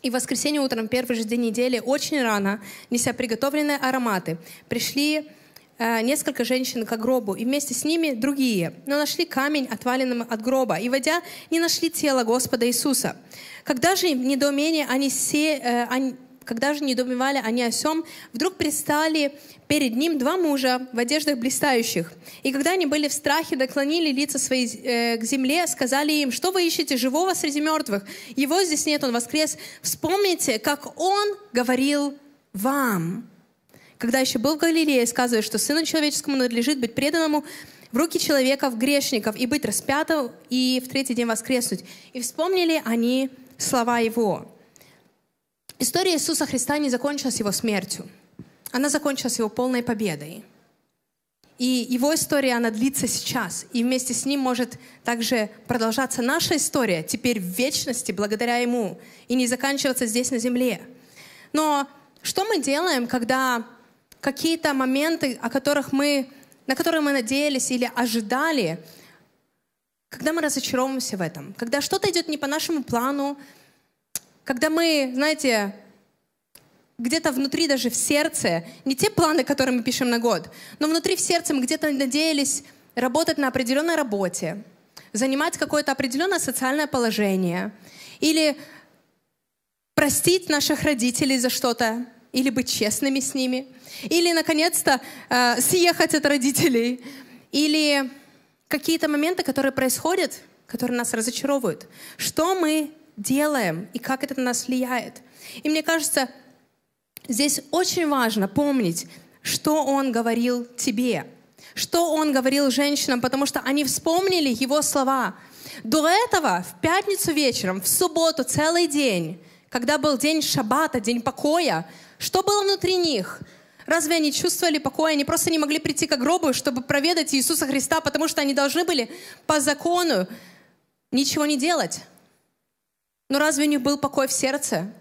И 0.00 0.10
в 0.10 0.14
воскресенье 0.14 0.60
утром, 0.60 0.88
первый 0.88 1.16
же 1.16 1.24
день 1.24 1.42
недели, 1.42 1.80
очень 1.84 2.22
рано, 2.22 2.62
неся 2.88 3.12
приготовленные 3.12 3.76
ароматы, 3.76 4.38
пришли 4.68 5.28
несколько 5.78 6.44
женщин 6.44 6.84
к 6.84 6.96
гробу, 6.96 7.34
и 7.34 7.44
вместе 7.44 7.74
с 7.74 7.84
ними 7.84 8.12
другие, 8.12 8.74
но 8.86 8.96
нашли 8.96 9.24
камень, 9.24 9.68
отваленным 9.70 10.26
от 10.28 10.42
гроба, 10.42 10.76
и, 10.76 10.88
войдя, 10.88 11.22
не 11.50 11.60
нашли 11.60 11.90
тело 11.90 12.24
Господа 12.24 12.66
Иисуса. 12.66 13.16
Когда 13.64 13.96
же 13.96 14.10
недоумение 14.10 14.86
они, 14.88 15.10
се, 15.10 15.56
э, 15.56 15.84
они 15.90 16.14
когда 16.48 16.72
же 16.72 16.82
недоумевали 16.82 17.40
они 17.44 17.62
о 17.62 17.70
сем, 17.70 18.04
вдруг 18.32 18.54
предстали 18.54 19.34
перед 19.66 19.94
ним 19.94 20.16
два 20.16 20.38
мужа 20.38 20.88
в 20.94 20.98
одеждах 20.98 21.36
блистающих. 21.36 22.10
И 22.42 22.52
когда 22.52 22.72
они 22.72 22.86
были 22.86 23.06
в 23.06 23.12
страхе, 23.12 23.54
наклонили 23.56 24.10
лица 24.10 24.38
свои 24.38 24.66
э, 24.66 25.18
к 25.18 25.24
земле, 25.24 25.66
сказали 25.66 26.12
им, 26.12 26.32
что 26.32 26.50
вы 26.50 26.66
ищете 26.66 26.96
живого 26.96 27.34
среди 27.34 27.60
мертвых? 27.60 28.02
Его 28.34 28.64
здесь 28.64 28.86
нет, 28.86 29.04
он 29.04 29.12
воскрес. 29.12 29.58
Вспомните, 29.82 30.58
как 30.58 30.98
он 30.98 31.36
говорил 31.52 32.14
вам 32.54 33.28
когда 33.98 34.20
еще 34.20 34.38
был 34.38 34.56
в 34.56 34.58
Галилее, 34.58 35.06
сказывает, 35.06 35.44
что 35.44 35.58
Сыну 35.58 35.84
Человеческому 35.84 36.36
надлежит 36.36 36.78
быть 36.78 36.94
преданному 36.94 37.44
в 37.90 37.96
руки 37.96 38.18
человеков, 38.18 38.78
грешников, 38.78 39.36
и 39.36 39.46
быть 39.46 39.64
распятым, 39.64 40.30
и 40.50 40.82
в 40.84 40.88
третий 40.88 41.14
день 41.14 41.26
воскреснуть. 41.26 41.84
И 42.12 42.20
вспомнили 42.20 42.80
они 42.84 43.30
слова 43.56 43.98
Его. 43.98 44.54
История 45.78 46.14
Иисуса 46.14 46.46
Христа 46.46 46.78
не 46.78 46.90
закончилась 46.90 47.38
Его 47.38 47.52
смертью. 47.52 48.08
она 48.72 48.88
закончилась 48.90 49.38
его 49.38 49.48
полной 49.48 49.82
победой. 49.82 50.44
И 51.58 51.86
его 51.90 52.14
история, 52.14 52.54
она 52.54 52.70
длится 52.70 53.08
сейчас. 53.08 53.66
И 53.72 53.82
вместе 53.82 54.14
с 54.14 54.26
ним 54.26 54.40
может 54.40 54.78
также 55.04 55.50
продолжаться 55.66 56.22
наша 56.22 56.56
история 56.56 57.02
теперь 57.02 57.40
в 57.40 57.44
вечности 57.44 58.12
благодаря 58.12 58.58
ему 58.58 59.00
и 59.26 59.34
не 59.34 59.46
заканчиваться 59.46 60.06
здесь 60.06 60.30
на 60.30 60.38
земле. 60.38 60.82
Но 61.52 61.88
что 62.22 62.44
мы 62.44 62.60
делаем, 62.60 63.06
когда 63.06 63.64
какие-то 64.20 64.74
моменты, 64.74 65.38
о 65.40 65.50
которых 65.50 65.92
мы, 65.92 66.28
на 66.66 66.74
которые 66.74 67.00
мы 67.00 67.12
надеялись 67.12 67.70
или 67.70 67.90
ожидали, 67.94 68.78
когда 70.08 70.32
мы 70.32 70.40
разочаровываемся 70.40 71.16
в 71.16 71.20
этом, 71.20 71.54
когда 71.54 71.80
что-то 71.80 72.10
идет 72.10 72.28
не 72.28 72.38
по 72.38 72.46
нашему 72.46 72.82
плану, 72.82 73.38
когда 74.44 74.70
мы, 74.70 75.10
знаете, 75.14 75.74
где-то 76.98 77.30
внутри 77.30 77.68
даже 77.68 77.90
в 77.90 77.94
сердце, 77.94 78.64
не 78.84 78.96
те 78.96 79.10
планы, 79.10 79.44
которые 79.44 79.76
мы 79.76 79.82
пишем 79.82 80.10
на 80.10 80.18
год, 80.18 80.50
но 80.78 80.88
внутри 80.88 81.16
в 81.16 81.20
сердце 81.20 81.54
мы 81.54 81.62
где-то 81.62 81.90
надеялись 81.92 82.64
работать 82.94 83.38
на 83.38 83.48
определенной 83.48 83.94
работе, 83.94 84.62
занимать 85.12 85.56
какое-то 85.56 85.92
определенное 85.92 86.40
социальное 86.40 86.86
положение, 86.86 87.72
или 88.20 88.56
простить 89.94 90.48
наших 90.48 90.82
родителей 90.82 91.38
за 91.38 91.50
что-то, 91.50 92.04
или 92.32 92.50
быть 92.50 92.68
честными 92.68 93.20
с 93.20 93.34
ними, 93.34 93.68
или, 94.02 94.32
наконец-то, 94.32 95.00
э, 95.28 95.60
съехать 95.60 96.14
от 96.14 96.26
родителей, 96.26 97.04
или 97.52 98.10
какие-то 98.68 99.08
моменты, 99.08 99.42
которые 99.42 99.72
происходят, 99.72 100.40
которые 100.66 100.98
нас 100.98 101.14
разочаровывают. 101.14 101.86
Что 102.16 102.54
мы 102.54 102.92
делаем 103.16 103.88
и 103.94 103.98
как 103.98 104.22
это 104.22 104.34
на 104.36 104.46
нас 104.46 104.66
влияет? 104.66 105.22
И 105.62 105.70
мне 105.70 105.82
кажется, 105.82 106.28
Здесь 107.28 107.60
очень 107.70 108.08
важно 108.08 108.48
помнить, 108.48 109.06
что 109.42 109.84
Он 109.84 110.12
говорил 110.12 110.64
тебе, 110.76 111.26
что 111.74 112.14
Он 112.14 112.32
говорил 112.32 112.70
женщинам, 112.70 113.20
потому 113.20 113.44
что 113.44 113.60
они 113.60 113.84
вспомнили 113.84 114.48
Его 114.48 114.80
слова. 114.80 115.34
До 115.84 116.08
этого, 116.08 116.64
в 116.66 116.80
пятницу 116.80 117.32
вечером, 117.32 117.82
в 117.82 117.86
субботу, 117.86 118.44
целый 118.44 118.88
день, 118.88 119.38
когда 119.68 119.98
был 119.98 120.16
день 120.16 120.40
шаббата, 120.40 121.00
день 121.00 121.20
покоя, 121.20 121.86
что 122.18 122.42
было 122.42 122.62
внутри 122.62 122.96
них? 122.96 123.40
Разве 123.88 124.16
они 124.16 124.32
чувствовали 124.34 124.76
покой? 124.76 125.12
Они 125.12 125.24
просто 125.24 125.50
не 125.50 125.58
могли 125.58 125.78
прийти 125.78 126.06
к 126.06 126.14
гробу, 126.18 126.52
чтобы 126.52 126.82
проведать 126.82 127.34
Иисуса 127.34 127.66
Христа, 127.66 128.02
потому 128.02 128.28
что 128.28 128.42
они 128.42 128.52
должны 128.52 128.84
были 128.84 129.10
по 129.46 129.60
закону 129.60 130.28
ничего 131.10 131.46
не 131.46 131.56
делать. 131.56 132.00
Но 133.30 133.38
разве 133.38 133.64
у 133.64 133.66
них 133.66 133.80
был 133.80 133.96
покой 133.96 134.28
в 134.28 134.32
сердце? 134.32 134.92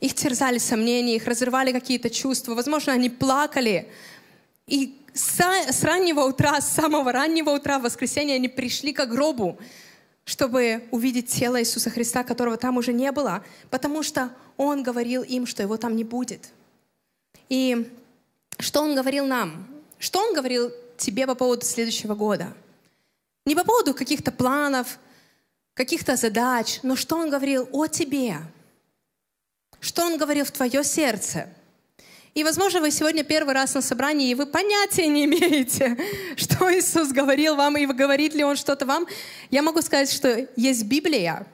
Их 0.00 0.14
терзали 0.14 0.56
сомнения, 0.56 1.16
их 1.16 1.26
разрывали 1.26 1.72
какие-то 1.72 2.08
чувства. 2.08 2.54
Возможно, 2.54 2.94
они 2.94 3.10
плакали. 3.10 3.92
И 4.66 4.98
с, 5.12 5.84
раннего 5.84 6.22
утра, 6.22 6.62
с 6.62 6.72
самого 6.72 7.12
раннего 7.12 7.50
утра 7.50 7.78
в 7.78 7.82
воскресенье 7.82 8.36
они 8.36 8.48
пришли 8.48 8.94
к 8.94 9.04
гробу, 9.04 9.58
чтобы 10.24 10.84
увидеть 10.90 11.28
тело 11.28 11.60
Иисуса 11.60 11.90
Христа, 11.90 12.24
которого 12.24 12.56
там 12.56 12.78
уже 12.78 12.94
не 12.94 13.12
было, 13.12 13.44
потому 13.68 14.02
что 14.02 14.30
Он 14.56 14.82
говорил 14.82 15.22
им, 15.22 15.44
что 15.44 15.62
Его 15.62 15.76
там 15.76 15.96
не 15.96 16.04
будет. 16.04 16.48
И 17.48 17.90
что 18.58 18.82
Он 18.82 18.94
говорил 18.94 19.26
нам? 19.26 19.66
Что 19.98 20.20
Он 20.20 20.34
говорил 20.34 20.72
тебе 20.96 21.26
по 21.26 21.34
поводу 21.34 21.64
следующего 21.64 22.14
года? 22.14 22.54
Не 23.46 23.54
по 23.54 23.64
поводу 23.64 23.94
каких-то 23.94 24.32
планов, 24.32 24.98
каких-то 25.74 26.16
задач, 26.16 26.80
но 26.82 26.96
что 26.96 27.16
Он 27.16 27.30
говорил 27.30 27.68
о 27.72 27.86
тебе– 27.86 28.38
что 29.84 30.06
Он 30.06 30.16
говорил 30.16 30.44
в 30.44 30.50
твое 30.50 30.82
сердце. 30.82 31.48
И, 32.32 32.42
возможно, 32.42 32.80
вы 32.80 32.90
сегодня 32.90 33.22
первый 33.22 33.54
раз 33.54 33.74
на 33.74 33.82
собрании, 33.82 34.30
и 34.30 34.34
вы 34.34 34.46
понятия 34.46 35.06
не 35.06 35.26
имеете, 35.26 35.96
что 36.36 36.74
Иисус 36.74 37.12
говорил 37.12 37.54
вам, 37.54 37.76
и 37.76 37.86
говорит 37.86 38.34
ли 38.34 38.42
Он 38.42 38.56
что-то 38.56 38.86
вам. 38.86 39.06
Я 39.50 39.62
могу 39.62 39.82
сказать, 39.82 40.10
что 40.10 40.48
есть 40.56 40.84
Библия, 40.84 41.46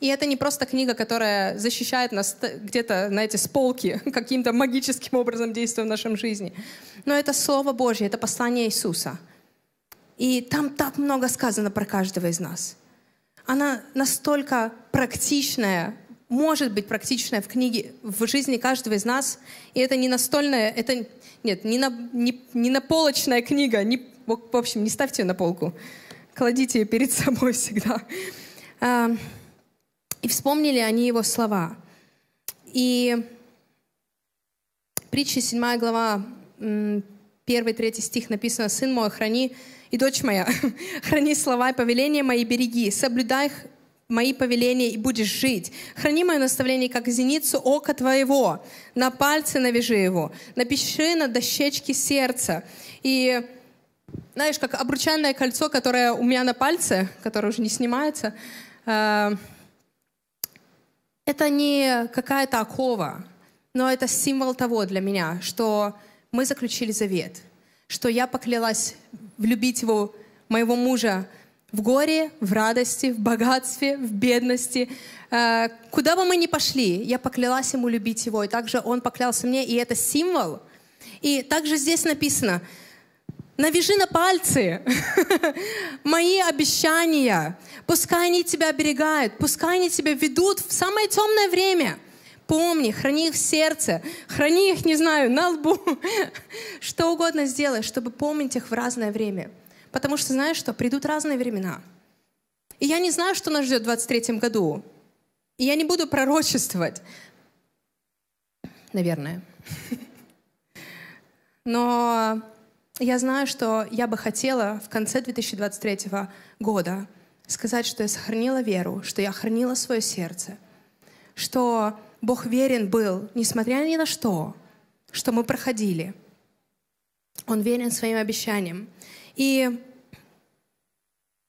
и 0.00 0.06
это 0.06 0.26
не 0.26 0.36
просто 0.36 0.64
книга, 0.64 0.94
которая 0.94 1.58
защищает 1.58 2.12
нас 2.12 2.36
где-то, 2.40 3.08
знаете, 3.08 3.36
с 3.36 3.48
полки, 3.48 4.00
каким-то 4.12 4.52
магическим 4.52 5.18
образом 5.18 5.52
действуя 5.52 5.84
в 5.84 5.88
нашем 5.88 6.16
жизни. 6.16 6.52
Но 7.04 7.14
это 7.14 7.32
Слово 7.32 7.72
Божье, 7.72 8.06
это 8.06 8.18
послание 8.18 8.66
Иисуса. 8.66 9.18
И 10.16 10.40
там 10.40 10.70
так 10.70 10.98
много 10.98 11.28
сказано 11.28 11.70
про 11.70 11.84
каждого 11.84 12.26
из 12.26 12.40
нас. 12.40 12.76
Она 13.46 13.82
настолько 13.94 14.72
практичная, 14.92 15.96
может 16.28 16.72
быть 16.72 16.86
практичная 16.86 17.40
в 17.40 17.48
книге, 17.48 17.92
в 18.02 18.26
жизни 18.26 18.56
каждого 18.56 18.94
из 18.94 19.04
нас. 19.04 19.38
И 19.74 19.80
это 19.80 19.96
не 19.96 20.08
настольная, 20.08 20.70
это 20.70 21.06
нет, 21.42 21.64
не, 21.64 21.78
на, 21.78 21.88
не, 22.12 22.42
не 22.54 22.70
наполочная 22.70 23.42
книга. 23.42 23.82
Не, 23.82 24.06
в 24.26 24.56
общем, 24.56 24.84
не 24.84 24.90
ставьте 24.90 25.22
ее 25.22 25.26
на 25.26 25.34
полку. 25.34 25.72
Кладите 26.34 26.80
ее 26.80 26.84
перед 26.84 27.10
собой 27.24 27.52
всегда. 27.52 28.02
И 30.22 30.28
вспомнили 30.28 30.78
они 30.78 31.06
его 31.06 31.22
слова. 31.22 31.76
И 32.66 33.24
притча 35.10 35.40
7 35.40 35.78
глава, 35.78 36.24
1-3 36.58 38.00
стих 38.00 38.30
написано, 38.30 38.68
«Сын 38.68 38.92
мой, 38.92 39.10
храни, 39.10 39.54
и 39.90 39.96
дочь 39.96 40.22
моя, 40.22 40.46
храни 41.02 41.34
слова 41.34 41.70
и 41.70 41.72
повеления 41.72 42.22
мои, 42.22 42.44
береги, 42.44 42.90
соблюдай 42.90 43.46
их 43.46 43.52
мои 44.08 44.32
повеления 44.32 44.90
и 44.90 44.96
будешь 44.96 45.28
жить. 45.28 45.70
Храни 45.94 46.24
мое 46.24 46.38
наставление, 46.38 46.88
как 46.88 47.08
зеницу 47.08 47.58
ока 47.58 47.92
твоего. 47.92 48.64
На 48.94 49.10
пальце 49.10 49.60
навяжи 49.60 49.96
его. 49.96 50.32
Напиши 50.56 51.14
на 51.14 51.28
дощечке 51.28 51.92
сердца. 51.92 52.64
И 53.02 53.42
знаешь, 54.34 54.58
как 54.58 54.74
обручальное 54.74 55.34
кольцо, 55.34 55.68
которое 55.68 56.12
у 56.12 56.22
меня 56.22 56.42
на 56.42 56.54
пальце, 56.54 57.08
которое 57.22 57.48
уже 57.48 57.60
не 57.60 57.68
снимается, 57.68 58.34
э, 58.86 59.32
это 61.28 61.50
не 61.50 62.08
какая-то 62.08 62.60
окова, 62.60 63.22
но 63.74 63.92
это 63.92 64.08
символ 64.08 64.54
того 64.54 64.86
для 64.86 65.02
меня, 65.02 65.38
что 65.42 65.94
мы 66.32 66.46
заключили 66.46 66.90
завет, 66.90 67.42
что 67.86 68.08
я 68.08 68.26
поклялась 68.26 68.94
влюбить 69.36 69.82
его, 69.82 70.14
моего 70.48 70.74
мужа, 70.74 71.28
в 71.70 71.82
горе, 71.82 72.30
в 72.40 72.54
радости, 72.54 73.12
в 73.12 73.18
богатстве, 73.18 73.98
в 73.98 74.10
бедности. 74.10 74.88
Э, 75.30 75.68
куда 75.90 76.16
бы 76.16 76.24
мы 76.24 76.34
ни 76.38 76.46
пошли, 76.46 77.04
я 77.04 77.18
поклялась 77.18 77.74
ему 77.74 77.88
любить 77.88 78.24
его, 78.24 78.44
и 78.44 78.48
также 78.48 78.80
он 78.82 79.02
поклялся 79.02 79.46
мне, 79.46 79.66
и 79.66 79.74
это 79.74 79.94
символ. 79.94 80.60
И 81.20 81.42
также 81.42 81.76
здесь 81.76 82.04
написано, 82.04 82.62
навяжи 83.58 83.96
на 83.96 84.06
пальцы 84.06 84.80
мои 86.04 86.38
обещания, 86.40 87.58
пускай 87.86 88.28
они 88.28 88.44
тебя 88.44 88.70
оберегают, 88.70 89.36
пускай 89.36 89.76
они 89.76 89.90
тебя 89.90 90.14
ведут 90.14 90.60
в 90.60 90.72
самое 90.72 91.08
темное 91.08 91.48
время. 91.50 91.98
Помни, 92.46 92.92
храни 92.92 93.28
их 93.28 93.34
в 93.34 93.36
сердце, 93.36 94.00
храни 94.26 94.72
их, 94.72 94.86
не 94.86 94.96
знаю, 94.96 95.30
на 95.30 95.50
лбу, 95.50 95.78
что 96.80 97.12
угодно 97.12 97.44
сделай, 97.44 97.82
чтобы 97.82 98.10
помнить 98.10 98.56
их 98.56 98.70
в 98.70 98.72
разное 98.72 99.12
время. 99.12 99.50
Потому 99.92 100.16
что 100.16 100.32
знаешь 100.32 100.56
что? 100.56 100.72
Придут 100.72 101.04
разные 101.04 101.36
времена. 101.36 101.82
И 102.78 102.86
я 102.86 103.00
не 103.00 103.10
знаю, 103.10 103.34
что 103.34 103.50
нас 103.50 103.66
ждет 103.66 103.82
в 103.82 103.84
23 103.84 104.38
году. 104.38 104.82
И 105.58 105.64
я 105.64 105.74
не 105.74 105.84
буду 105.84 106.06
пророчествовать. 106.06 107.02
Наверное. 108.92 109.42
Но 111.64 112.40
я 112.98 113.18
знаю, 113.18 113.46
что 113.46 113.86
я 113.90 114.06
бы 114.06 114.16
хотела 114.16 114.80
в 114.84 114.88
конце 114.88 115.20
2023 115.20 116.10
года 116.58 117.06
сказать, 117.46 117.86
что 117.86 118.02
я 118.02 118.08
сохранила 118.08 118.60
веру, 118.60 119.02
что 119.02 119.22
я 119.22 119.32
хранила 119.32 119.74
свое 119.74 120.00
сердце, 120.00 120.58
что 121.34 121.98
Бог 122.20 122.46
верен 122.46 122.90
был, 122.90 123.28
несмотря 123.34 123.76
ни 123.86 123.96
на 123.96 124.06
что, 124.06 124.56
что 125.12 125.32
мы 125.32 125.44
проходили. 125.44 126.14
Он 127.46 127.60
верен 127.60 127.90
своим 127.90 128.18
обещаниям. 128.18 128.88
И 129.36 129.80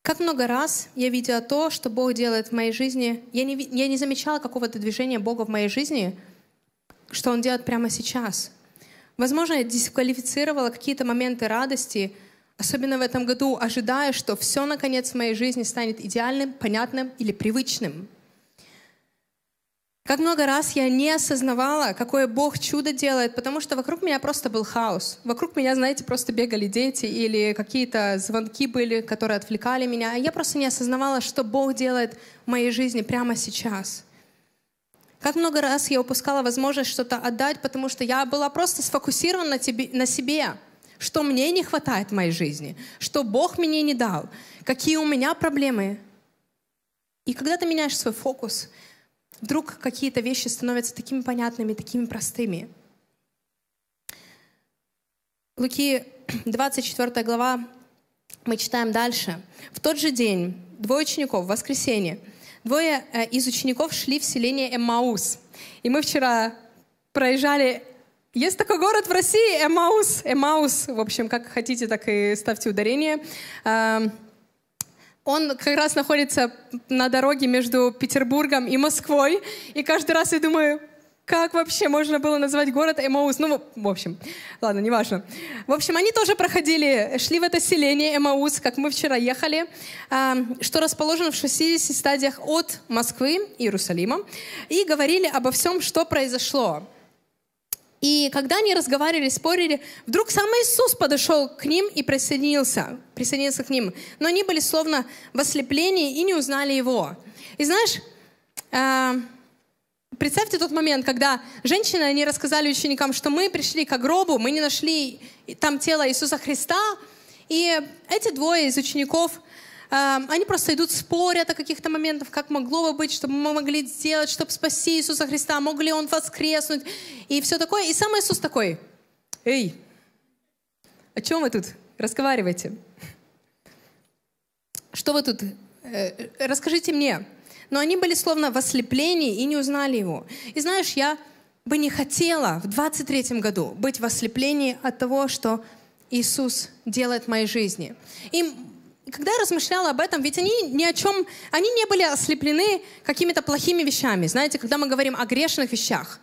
как 0.03 0.19
много 0.19 0.47
раз 0.47 0.89
я 0.95 1.09
видела 1.09 1.41
то, 1.41 1.69
что 1.69 1.89
Бог 1.89 2.13
делает 2.13 2.49
в 2.49 2.51
моей 2.51 2.71
жизни. 2.71 3.23
Я 3.33 3.43
не, 3.43 3.55
я 3.55 3.87
не 3.87 3.97
замечала 3.97 4.39
какого-то 4.39 4.79
движения 4.79 5.19
Бога 5.19 5.45
в 5.45 5.49
моей 5.49 5.67
жизни, 5.67 6.17
что 7.11 7.31
Он 7.31 7.41
делает 7.41 7.65
прямо 7.65 7.89
сейчас. 7.89 8.51
Возможно, 9.19 9.55
я 9.55 9.63
дисквалифицировала 9.65 10.69
какие-то 10.69 11.03
моменты 11.03 11.49
радости, 11.49 12.13
особенно 12.57 12.97
в 12.97 13.01
этом 13.01 13.25
году, 13.25 13.57
ожидая, 13.59 14.13
что 14.13 14.37
все, 14.37 14.65
наконец, 14.65 15.11
в 15.11 15.15
моей 15.15 15.33
жизни 15.33 15.63
станет 15.63 15.99
идеальным, 15.99 16.53
понятным 16.53 17.11
или 17.17 17.33
привычным. 17.33 18.07
Как 20.05 20.19
много 20.19 20.45
раз 20.45 20.71
я 20.71 20.87
не 20.87 21.11
осознавала, 21.11 21.91
какое 21.91 22.27
Бог 22.27 22.59
чудо 22.59 22.93
делает, 22.93 23.35
потому 23.35 23.59
что 23.59 23.75
вокруг 23.75 24.01
меня 24.01 24.21
просто 24.21 24.49
был 24.49 24.63
хаос. 24.63 25.19
Вокруг 25.25 25.57
меня, 25.57 25.75
знаете, 25.75 26.05
просто 26.05 26.31
бегали 26.31 26.67
дети 26.67 27.05
или 27.05 27.51
какие-то 27.51 28.19
звонки 28.19 28.67
были, 28.67 29.01
которые 29.01 29.35
отвлекали 29.35 29.85
меня. 29.85 30.13
А 30.13 30.17
я 30.17 30.31
просто 30.31 30.57
не 30.57 30.65
осознавала, 30.65 31.19
что 31.19 31.43
Бог 31.43 31.73
делает 31.73 32.17
в 32.45 32.49
моей 32.49 32.71
жизни 32.71 33.01
прямо 33.01 33.35
сейчас. 33.35 34.05
Как 35.19 35.35
много 35.35 35.61
раз 35.61 35.91
я 35.91 35.99
упускала 35.99 36.41
возможность 36.43 36.89
что-то 36.89 37.17
отдать, 37.17 37.61
потому 37.61 37.89
что 37.89 38.03
я 38.03 38.25
была 38.25 38.49
просто 38.49 38.81
сфокусирована 38.81 39.51
на, 39.51 39.59
тебе, 39.59 39.89
на 39.91 40.05
себе, 40.05 40.55
что 40.97 41.23
мне 41.23 41.51
не 41.51 41.63
хватает 41.63 42.09
в 42.09 42.13
моей 42.13 42.31
жизни, 42.31 42.77
что 42.99 43.23
Бог 43.23 43.57
мне 43.57 43.81
не 43.81 43.93
дал, 43.93 44.29
какие 44.63 44.95
у 44.95 45.05
меня 45.05 45.33
проблемы. 45.33 45.99
И 47.25 47.33
когда 47.33 47.57
ты 47.57 47.65
меняешь 47.65 47.97
свой 47.97 48.13
фокус, 48.13 48.69
вдруг 49.41 49.77
какие-то 49.79 50.21
вещи 50.21 50.47
становятся 50.47 50.95
такими 50.95 51.21
понятными, 51.21 51.73
такими 51.73 52.05
простыми. 52.05 52.69
Луки 55.57 56.05
24 56.45 57.23
глава, 57.25 57.67
мы 58.45 58.55
читаем 58.55 58.93
дальше. 58.93 59.41
В 59.73 59.81
тот 59.81 59.97
же 59.99 60.11
день 60.11 60.61
двое 60.77 61.01
учеников, 61.01 61.43
в 61.43 61.49
воскресенье, 61.49 62.19
двое 62.69 63.03
э, 63.13 63.25
из 63.25 63.47
учеников 63.47 63.93
шли 63.93 64.19
в 64.19 64.23
селение 64.23 64.75
Эммаус. 64.75 65.39
И 65.81 65.89
мы 65.89 66.03
вчера 66.03 66.53
проезжали 67.13 67.81
есть 68.31 68.59
такой 68.59 68.77
город 68.77 69.07
в 69.07 69.11
России, 69.11 69.65
Эмаус. 69.65 70.21
Эмаус, 70.23 70.87
в 70.87 70.99
общем, 70.99 71.29
как 71.29 71.47
хотите, 71.47 71.87
так 71.87 72.03
и 72.05 72.35
ставьте 72.35 72.69
ударение. 72.69 73.25
Эм, 73.65 74.11
он 75.23 75.57
как 75.57 75.75
раз 75.75 75.95
находится 75.95 76.53
на 76.89 77.09
дороге 77.09 77.47
между 77.47 77.91
Петербургом 77.91 78.67
и 78.67 78.77
Москвой. 78.77 79.41
И 79.73 79.81
каждый 79.81 80.11
раз 80.11 80.31
я 80.31 80.39
думаю, 80.39 80.79
как 81.29 81.53
вообще 81.53 81.87
можно 81.89 82.17
было 82.17 82.39
назвать 82.39 82.73
город 82.73 82.99
Эмаус? 82.99 83.37
Ну, 83.37 83.61
в 83.75 83.87
общем, 83.87 84.17
ладно, 84.61 84.79
неважно. 84.79 85.23
В 85.67 85.73
общем, 85.73 85.95
они 85.95 86.11
тоже 86.11 86.35
проходили, 86.35 87.19
шли 87.19 87.39
в 87.39 87.43
это 87.43 87.59
селение 87.59 88.17
Эмаус, 88.17 88.59
как 88.59 88.77
мы 88.77 88.89
вчера 88.89 89.15
ехали, 89.15 89.67
что 90.59 90.79
расположено 90.79 91.29
в 91.29 91.35
60 91.35 91.95
стадиях 91.95 92.39
от 92.43 92.79
Москвы, 92.87 93.47
Иерусалима, 93.59 94.25
и 94.69 94.83
говорили 94.85 95.27
обо 95.27 95.51
всем, 95.51 95.81
что 95.81 96.03
произошло. 96.03 96.81
И 98.01 98.31
когда 98.33 98.57
они 98.57 98.73
разговаривали, 98.73 99.29
спорили, 99.29 99.81
вдруг 100.07 100.31
сам 100.31 100.47
Иисус 100.47 100.95
подошел 100.95 101.47
к 101.47 101.63
ним 101.65 101.87
и 101.93 102.01
присоединился, 102.01 102.97
присоединился 103.13 103.63
к 103.63 103.69
ним. 103.69 103.93
Но 104.17 104.29
они 104.29 104.43
были 104.43 104.59
словно 104.59 105.05
в 105.33 105.39
ослеплении 105.39 106.17
и 106.17 106.23
не 106.23 106.33
узнали 106.33 106.73
его. 106.73 107.15
И 107.59 107.65
знаешь, 107.65 108.01
Представьте 110.17 110.57
тот 110.57 110.71
момент, 110.71 111.05
когда 111.05 111.41
женщины, 111.63 112.01
они 112.01 112.25
рассказали 112.25 112.69
ученикам, 112.69 113.13
что 113.13 113.29
мы 113.29 113.49
пришли 113.49 113.85
к 113.85 113.97
гробу, 113.97 114.39
мы 114.39 114.51
не 114.51 114.59
нашли 114.59 115.19
там 115.59 115.79
тело 115.79 116.07
Иисуса 116.09 116.37
Христа, 116.37 116.79
и 117.47 117.79
эти 118.09 118.31
двое 118.33 118.67
из 118.67 118.75
учеников, 118.75 119.39
э, 119.91 120.19
они 120.27 120.45
просто 120.45 120.73
идут, 120.73 120.91
спорят 120.91 121.49
о 121.51 121.53
каких-то 121.53 121.89
моментах, 121.89 122.31
как 122.31 122.49
могло 122.49 122.91
бы 122.91 122.97
быть, 122.97 123.11
что 123.11 123.27
мы 123.27 123.53
могли 123.53 123.85
сделать, 123.85 124.29
чтобы 124.29 124.51
спасти 124.51 124.97
Иисуса 124.97 125.27
Христа, 125.27 125.61
мог 125.61 125.79
ли 125.79 125.93
Он 125.93 126.07
воскреснуть, 126.07 126.83
и 127.27 127.39
все 127.39 127.57
такое. 127.57 127.85
И 127.85 127.93
сам 127.93 128.11
Иисус 128.13 128.39
такой, 128.39 128.79
эй, 129.45 129.75
о 131.13 131.21
чем 131.21 131.41
вы 131.41 131.49
тут 131.49 131.65
разговариваете? 131.97 132.73
Что 134.91 135.13
вы 135.13 135.21
тут? 135.21 135.41
Э, 135.83 136.29
расскажите 136.39 136.93
мне 136.93 137.25
но 137.69 137.79
они 137.79 137.97
были 137.97 138.13
словно 138.13 138.51
в 138.51 138.57
ослеплении 138.57 139.41
и 139.41 139.45
не 139.45 139.57
узнали 139.57 139.97
его. 139.97 140.25
И 140.53 140.59
знаешь, 140.59 140.93
я 140.93 141.17
бы 141.65 141.77
не 141.77 141.89
хотела 141.89 142.61
в 142.63 142.67
23 142.67 143.39
году 143.39 143.75
быть 143.77 143.99
в 143.99 144.05
ослеплении 144.05 144.77
от 144.81 144.97
того, 144.97 145.27
что 145.27 145.63
Иисус 146.09 146.69
делает 146.85 147.25
в 147.25 147.27
моей 147.27 147.45
жизни. 147.45 147.95
И 148.31 148.53
когда 149.11 149.31
я 149.31 149.39
размышляла 149.39 149.91
об 149.91 149.99
этом, 149.99 150.21
ведь 150.21 150.37
они 150.37 150.51
ни 150.71 150.83
о 150.83 150.93
чем, 150.93 151.25
они 151.51 151.69
не 151.71 151.85
были 151.85 152.03
ослеплены 152.03 152.81
какими-то 153.03 153.41
плохими 153.41 153.83
вещами. 153.83 154.27
Знаете, 154.27 154.57
когда 154.57 154.77
мы 154.77 154.87
говорим 154.87 155.15
о 155.15 155.25
грешных 155.25 155.71
вещах, 155.71 156.19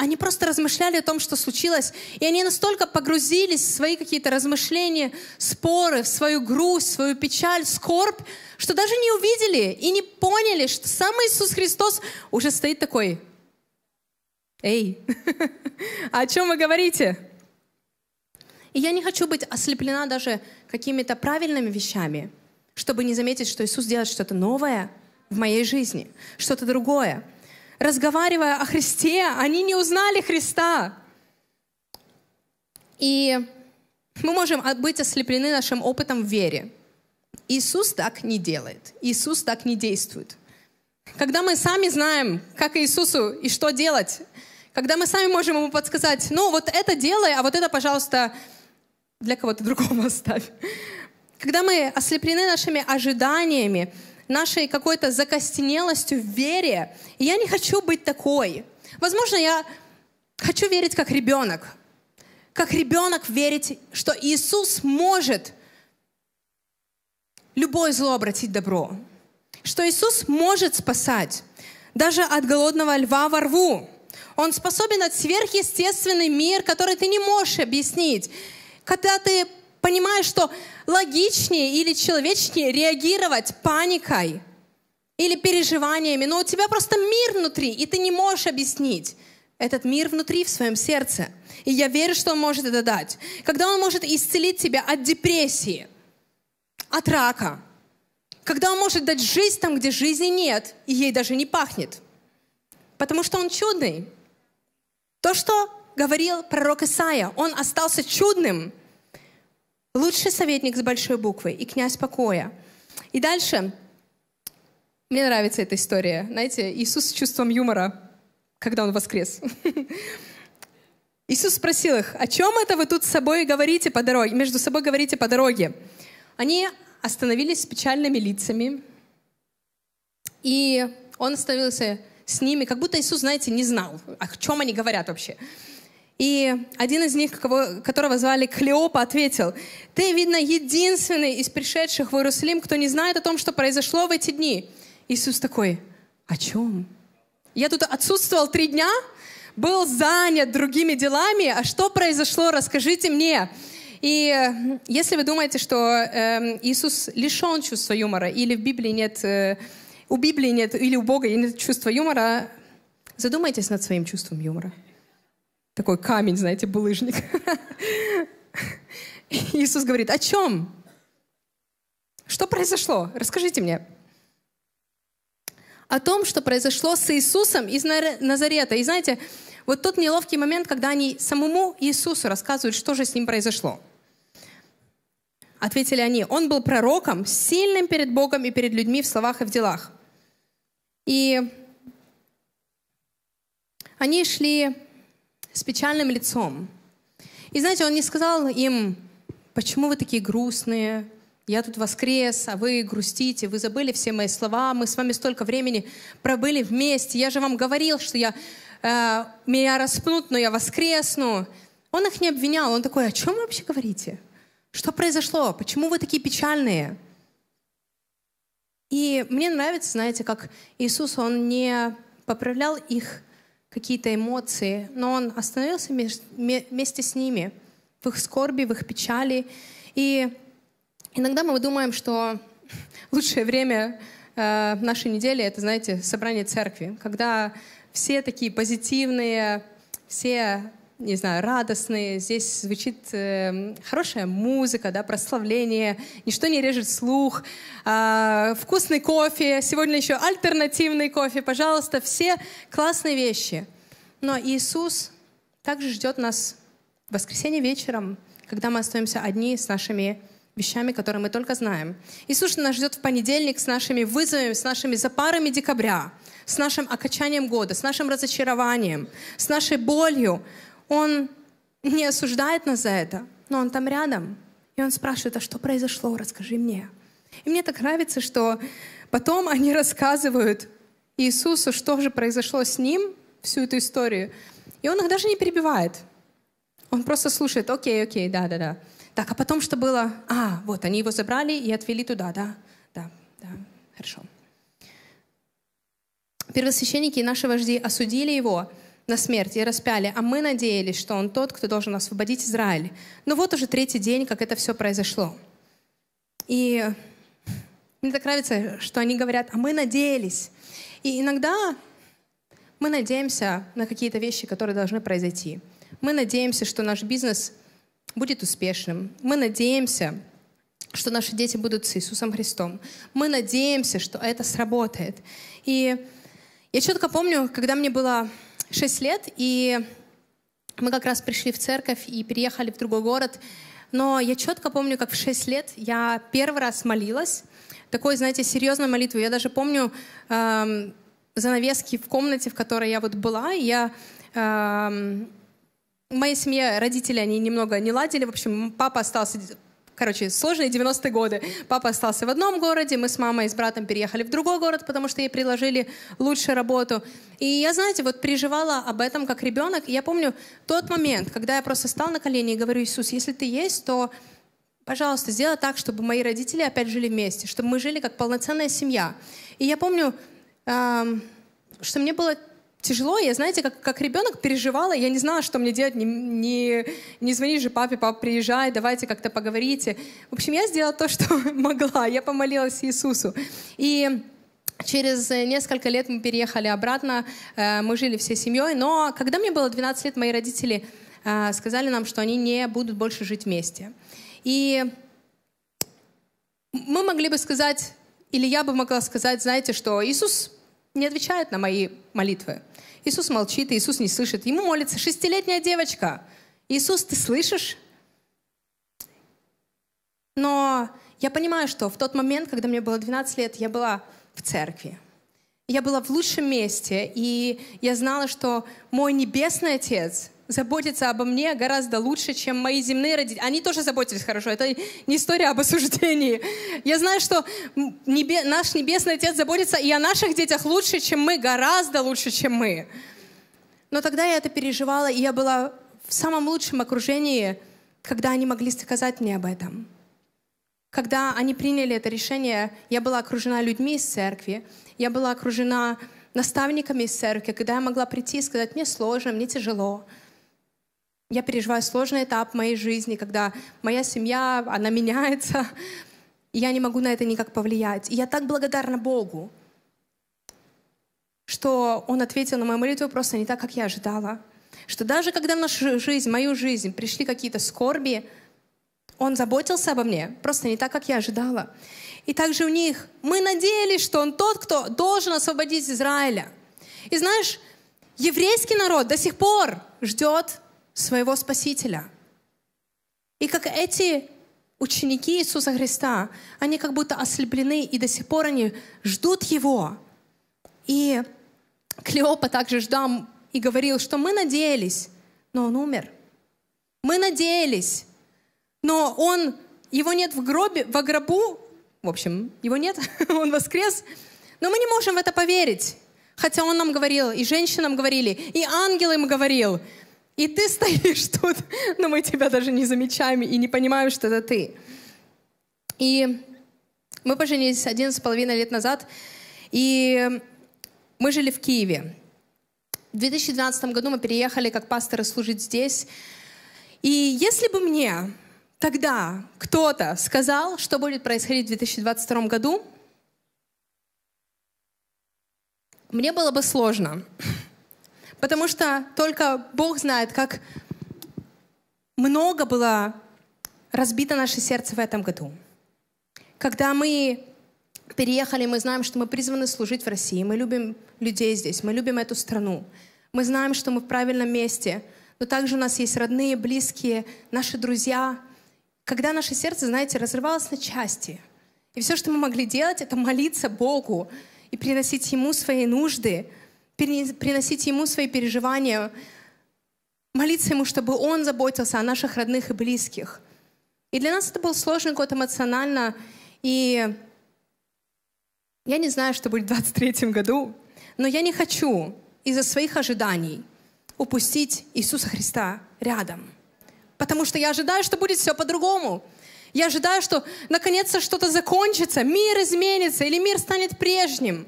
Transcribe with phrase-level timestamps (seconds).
[0.00, 5.12] они просто размышляли о том, что случилось, и они настолько погрузились в свои какие-то размышления,
[5.36, 8.18] споры, в свою грусть, свою печаль, скорбь,
[8.56, 13.20] что даже не увидели и не поняли, что сам Иисус Христос уже стоит такой.
[14.62, 14.98] Эй,
[16.12, 17.18] о чем вы говорите?
[18.72, 22.30] И я не хочу быть ослеплена даже какими-то правильными вещами,
[22.74, 24.90] чтобы не заметить, что Иисус делает что-то новое
[25.28, 27.22] в моей жизни, что-то другое
[27.80, 30.94] разговаривая о Христе, они не узнали Христа.
[32.98, 33.40] И
[34.22, 36.70] мы можем быть ослеплены нашим опытом в вере.
[37.48, 38.94] Иисус так не делает.
[39.00, 40.36] Иисус так не действует.
[41.16, 44.20] Когда мы сами знаем, как Иисусу и что делать,
[44.72, 48.32] когда мы сами можем ему подсказать, ну вот это делай, а вот это, пожалуйста,
[49.20, 50.44] для кого-то другого оставь.
[51.38, 53.92] Когда мы ослеплены нашими ожиданиями,
[54.30, 56.96] нашей какой-то закостенелостью в вере.
[57.18, 58.64] И я не хочу быть такой.
[58.98, 59.64] Возможно, я
[60.38, 61.66] хочу верить как ребенок.
[62.54, 65.52] Как ребенок верить, что Иисус может
[67.54, 68.96] любое зло обратить добро.
[69.62, 71.42] Что Иисус может спасать
[71.94, 73.88] даже от голодного льва во рву.
[74.36, 78.30] Он способен от сверхъестественный мир, который ты не можешь объяснить.
[78.84, 79.46] Когда ты
[79.80, 80.50] понимаешь, что
[80.86, 84.40] логичнее или человечнее реагировать паникой
[85.16, 89.16] или переживаниями, но у тебя просто мир внутри, и ты не можешь объяснить
[89.58, 91.28] этот мир внутри в своем сердце.
[91.64, 93.18] И я верю, что Он может это дать.
[93.44, 95.86] Когда Он может исцелить тебя от депрессии,
[96.88, 97.60] от рака,
[98.44, 102.00] когда Он может дать жизнь там, где жизни нет, и ей даже не пахнет.
[102.96, 104.08] Потому что Он чудный.
[105.20, 108.72] То, что говорил пророк Исаия, Он остался чудным,
[109.94, 112.52] Лучший советник с большой буквы и князь покоя.
[113.12, 113.72] И дальше,
[115.10, 116.26] мне нравится эта история.
[116.30, 118.00] Знаете, Иисус с чувством юмора,
[118.60, 119.40] когда Он воскрес.
[121.26, 124.82] Иисус спросил их, о чем это вы тут с собой говорите по дороге, между собой
[124.82, 125.72] говорите по дороге?
[126.36, 126.68] Они
[127.02, 128.82] остановились с печальными лицами,
[130.44, 135.08] и он остановился с ними, как будто Иисус, знаете, не знал, о чем они говорят
[135.08, 135.36] вообще.
[136.20, 139.54] И один из них, которого звали Клеопа, ответил,
[139.94, 144.10] «Ты, видно, единственный из пришедших в Иерусалим, кто не знает о том, что произошло в
[144.10, 144.68] эти дни».
[145.08, 145.80] Иисус такой,
[146.26, 146.84] «О чем?
[147.54, 148.90] Я тут отсутствовал три дня,
[149.56, 153.48] был занят другими делами, а что произошло, расскажите мне».
[154.02, 154.34] И
[154.88, 159.56] если вы думаете, что э, Иисус лишен чувства юмора, или в Библии нет, э,
[160.10, 162.46] у Библии нет, или у Бога нет чувства юмора,
[163.16, 164.70] задумайтесь над своим чувством юмора
[165.80, 167.14] такой камень, знаете, булыжник.
[169.30, 170.70] Иисус говорит, о чем?
[172.26, 173.10] Что произошло?
[173.14, 173.86] Расскажите мне.
[175.88, 177.82] о том, что произошло с Иисусом из
[178.20, 178.74] Назарета.
[178.74, 179.18] И знаете,
[179.64, 183.80] вот тот неловкий момент, когда они самому Иисусу рассказывают, что же с ним произошло.
[185.60, 189.50] Ответили они, он был пророком, сильным перед Богом и перед людьми в словах и в
[189.50, 189.92] делах.
[191.06, 191.40] И
[193.96, 194.76] они шли
[195.52, 196.68] с печальным лицом.
[197.50, 198.96] И знаете, он не сказал им,
[199.54, 201.08] почему вы такие грустные,
[201.46, 205.44] я тут воскрес, а вы грустите, вы забыли все мои слова, мы с вами столько
[205.44, 205.88] времени
[206.22, 208.34] пробыли вместе, я же вам говорил, что я,
[208.82, 211.46] э, меня распнут, но я воскресну.
[211.90, 214.20] Он их не обвинял, он такой, о чем вы вообще говорите?
[214.70, 215.52] Что произошло?
[215.52, 216.96] Почему вы такие печальные?
[218.90, 223.22] И мне нравится, знаете, как Иисус, Он не поправлял их
[223.70, 227.52] какие-то эмоции, но Он остановился вместе с ними
[228.02, 229.46] в их скорби, в их печали.
[229.94, 230.36] И
[231.14, 232.38] иногда мы думаем, что
[233.12, 234.00] лучшее время
[234.36, 237.52] э, нашей недели— это, знаете, собрание церкви, когда
[237.92, 239.62] все такие позитивные,
[240.08, 247.42] все не знаю, радостные, здесь звучит э, хорошая музыка, да, прославление, ничто не режет слух,
[247.86, 252.36] э, вкусный кофе, сегодня еще альтернативный кофе, пожалуйста, все
[252.70, 253.66] классные вещи.
[254.20, 255.10] Но Иисус
[255.62, 256.56] также ждет нас
[257.08, 260.20] в воскресенье вечером, когда мы остаемся одни с нашими
[260.54, 261.96] вещами, которые мы только знаем.
[262.28, 266.12] Иисус нас ждет в понедельник с нашими вызовами, с нашими запарами декабря,
[266.44, 269.08] с нашим окончанием года, с нашим разочарованием,
[269.38, 270.42] с нашей болью,
[270.90, 271.30] он
[271.84, 274.36] не осуждает нас за это, но Он там рядом.
[274.76, 276.90] И Он спрашивает, а что произошло, расскажи мне.
[277.44, 278.58] И мне так нравится, что
[279.10, 280.68] потом они рассказывают
[281.16, 284.32] Иисусу, что же произошло с ним, всю эту историю.
[284.82, 285.96] И он их даже не перебивает.
[286.90, 288.76] Он просто слушает, окей, окей, да, да, да.
[289.14, 290.12] Так, а потом что было?
[290.28, 292.56] А, вот, они его забрали и отвели туда, да,
[292.94, 293.48] да, да,
[293.96, 294.22] хорошо.
[296.52, 298.70] Первосвященники и наши вожди осудили его,
[299.10, 302.90] на смерть и распяли, а мы надеялись, что Он тот, кто должен освободить Израиль.
[303.26, 305.36] Но вот уже третий день, как это все произошло.
[306.48, 306.82] И
[308.00, 310.50] мне так нравится, что они говорят, а мы надеялись.
[311.02, 311.76] И иногда
[312.78, 315.60] мы надеемся на какие-то вещи, которые должны произойти.
[316.00, 317.52] Мы надеемся, что наш бизнес
[318.14, 319.10] будет успешным.
[319.22, 320.18] Мы надеемся,
[320.92, 322.80] что наши дети будут с Иисусом Христом.
[323.12, 325.16] Мы надеемся, что это сработает.
[325.64, 325.96] И
[326.72, 328.28] я четко помню, когда мне было
[328.70, 329.80] 6 лет, и
[330.78, 333.38] мы как раз пришли в церковь и переехали в другой город.
[333.92, 337.44] Но я четко помню, как в 6 лет я первый раз молилась.
[337.90, 339.18] Такой, знаете, серьезной молитву.
[339.18, 339.92] Я даже помню
[340.28, 340.94] эм,
[341.34, 343.50] занавески в комнате, в которой я вот была.
[343.50, 343.92] Я
[344.34, 345.28] эм,
[346.08, 348.24] в моей семье родители, они немного не ладили.
[348.24, 349.40] В общем, папа остался
[350.00, 351.42] Короче, сложные 90-е годы.
[351.68, 354.86] Папа остался в одном городе, мы с мамой и с братом переехали в другой город,
[354.86, 357.02] потому что ей предложили лучшую работу.
[357.38, 359.86] И я, знаете, вот переживала об этом как ребенок.
[359.86, 360.32] И я помню
[360.66, 364.10] тот момент, когда я просто стала на колени и говорю, Иисус, если ты есть, то
[364.86, 369.14] пожалуйста, сделай так, чтобы мои родители опять жили вместе, чтобы мы жили как полноценная семья.
[369.58, 370.14] И я помню,
[370.64, 371.22] эм,
[371.82, 372.36] что мне было
[372.80, 373.18] тяжело.
[373.18, 375.94] Я, знаете, как, как ребенок переживала, я не знала, что мне делать.
[375.94, 376.84] Не, не,
[377.20, 379.96] не звони же папе, папа, приезжай, давайте как-то поговорите.
[380.30, 382.06] В общем, я сделала то, что могла.
[382.06, 383.34] Я помолилась Иисусу.
[383.76, 384.22] И
[384.84, 389.68] Через несколько лет мы переехали обратно, э, мы жили всей семьей, но когда мне было
[389.68, 390.86] 12 лет, мои родители
[391.24, 393.92] э, сказали нам, что они не будут больше жить вместе.
[394.42, 394.90] И
[396.72, 397.92] мы могли бы сказать,
[398.32, 400.50] или я бы могла сказать, знаете, что Иисус
[400.94, 402.62] не отвечает на мои молитвы.
[403.04, 404.46] Иисус молчит, Иисус не слышит.
[404.46, 406.24] Ему молится шестилетняя девочка.
[406.68, 407.76] Иисус, ты слышишь?
[410.36, 414.02] Но я понимаю, что в тот момент, когда мне было 12 лет, я была
[414.34, 414.98] в церкви.
[415.68, 421.54] Я была в лучшем месте, и я знала, что мой небесный Отец заботится обо мне
[421.54, 423.42] гораздо лучше, чем мои земные родители.
[423.42, 424.50] Они тоже заботились хорошо.
[424.50, 424.74] Это
[425.06, 426.40] не история об осуждении.
[426.84, 427.44] Я знаю, что
[428.06, 432.52] небе, наш Небесный Отец заботится и о наших детях лучше, чем мы, гораздо лучше, чем
[432.52, 432.88] мы.
[433.90, 435.72] Но тогда я это переживала, и я была
[436.06, 437.58] в самом лучшем окружении,
[438.02, 439.86] когда они могли сказать мне об этом.
[440.90, 444.64] Когда они приняли это решение, я была окружена людьми из церкви,
[444.98, 445.98] я была окружена
[446.34, 450.04] наставниками из церкви, когда я могла прийти и сказать, мне сложно, мне тяжело,
[451.32, 455.66] я переживаю сложный этап моей жизни, когда моя семья, она меняется,
[456.52, 458.10] и я не могу на это никак повлиять.
[458.10, 459.50] И я так благодарна Богу,
[461.46, 464.40] что Он ответил на мою молитву просто не так, как я ожидала.
[464.88, 468.28] Что даже когда в нашу жизнь, в мою жизнь пришли какие-то скорби,
[469.18, 471.72] Он заботился обо мне просто не так, как я ожидала.
[472.26, 476.48] И также у них мы надеялись, что он тот, кто должен освободить Израиля.
[477.08, 477.60] И знаешь,
[478.16, 480.60] еврейский народ до сих пор ждет
[481.00, 482.10] своего Спасителя.
[483.38, 484.28] И как эти
[484.78, 488.72] ученики Иисуса Христа, они как будто ослеплены, и до сих пор они
[489.04, 489.96] ждут Его.
[490.86, 491.22] И
[492.02, 495.08] Клеопа также ждал и говорил, что мы надеялись,
[495.52, 496.10] но он умер.
[497.02, 498.06] Мы надеялись,
[498.82, 499.54] но он,
[499.90, 501.60] его нет в гробе, в гробу,
[502.02, 504.04] в общем, его нет, он воскрес,
[504.60, 505.96] но мы не можем в это поверить.
[506.36, 509.78] Хотя он нам говорил, и женщинам говорили, и ангел им говорил,
[510.40, 511.56] и ты стоишь тут,
[511.98, 514.74] но мы тебя даже не замечаем и не понимаем, что это ты.
[515.98, 516.42] И
[517.24, 519.06] мы поженились один с половиной лет назад,
[519.70, 520.40] и
[521.18, 522.16] мы жили в Киеве.
[523.12, 526.06] В 2012 году мы переехали как пасторы служить здесь.
[527.02, 528.32] И если бы мне
[528.78, 532.82] тогда кто-то сказал, что будет происходить в 2022 году,
[536.10, 537.26] мне было бы сложно.
[538.40, 540.60] Потому что только Бог знает, как
[542.16, 543.14] много было
[543.92, 545.52] разбито наше сердце в этом году.
[546.58, 547.44] Когда мы
[548.16, 550.42] переехали, мы знаем, что мы призваны служить в России.
[550.42, 552.84] Мы любим людей здесь, мы любим эту страну.
[553.32, 555.02] Мы знаем, что мы в правильном месте.
[555.38, 558.38] Но также у нас есть родные, близкие, наши друзья.
[559.04, 561.40] Когда наше сердце, знаете, разрывалось на части.
[561.94, 564.30] И все, что мы могли делать, это молиться Богу
[564.70, 566.46] и приносить Ему свои нужды—
[567.06, 569.10] приносить Ему свои переживания,
[570.34, 573.40] молиться Ему, чтобы Он заботился о наших родных и близких.
[574.12, 576.14] И для нас это был сложный год эмоционально,
[576.62, 577.14] и
[578.86, 580.74] я не знаю, что будет в 23 году,
[581.16, 583.62] но я не хочу из-за своих ожиданий
[584.18, 586.50] упустить Иисуса Христа рядом.
[587.16, 589.22] Потому что я ожидаю, что будет все по-другому.
[589.72, 594.66] Я ожидаю, что наконец-то что-то закончится, мир изменится, или мир станет прежним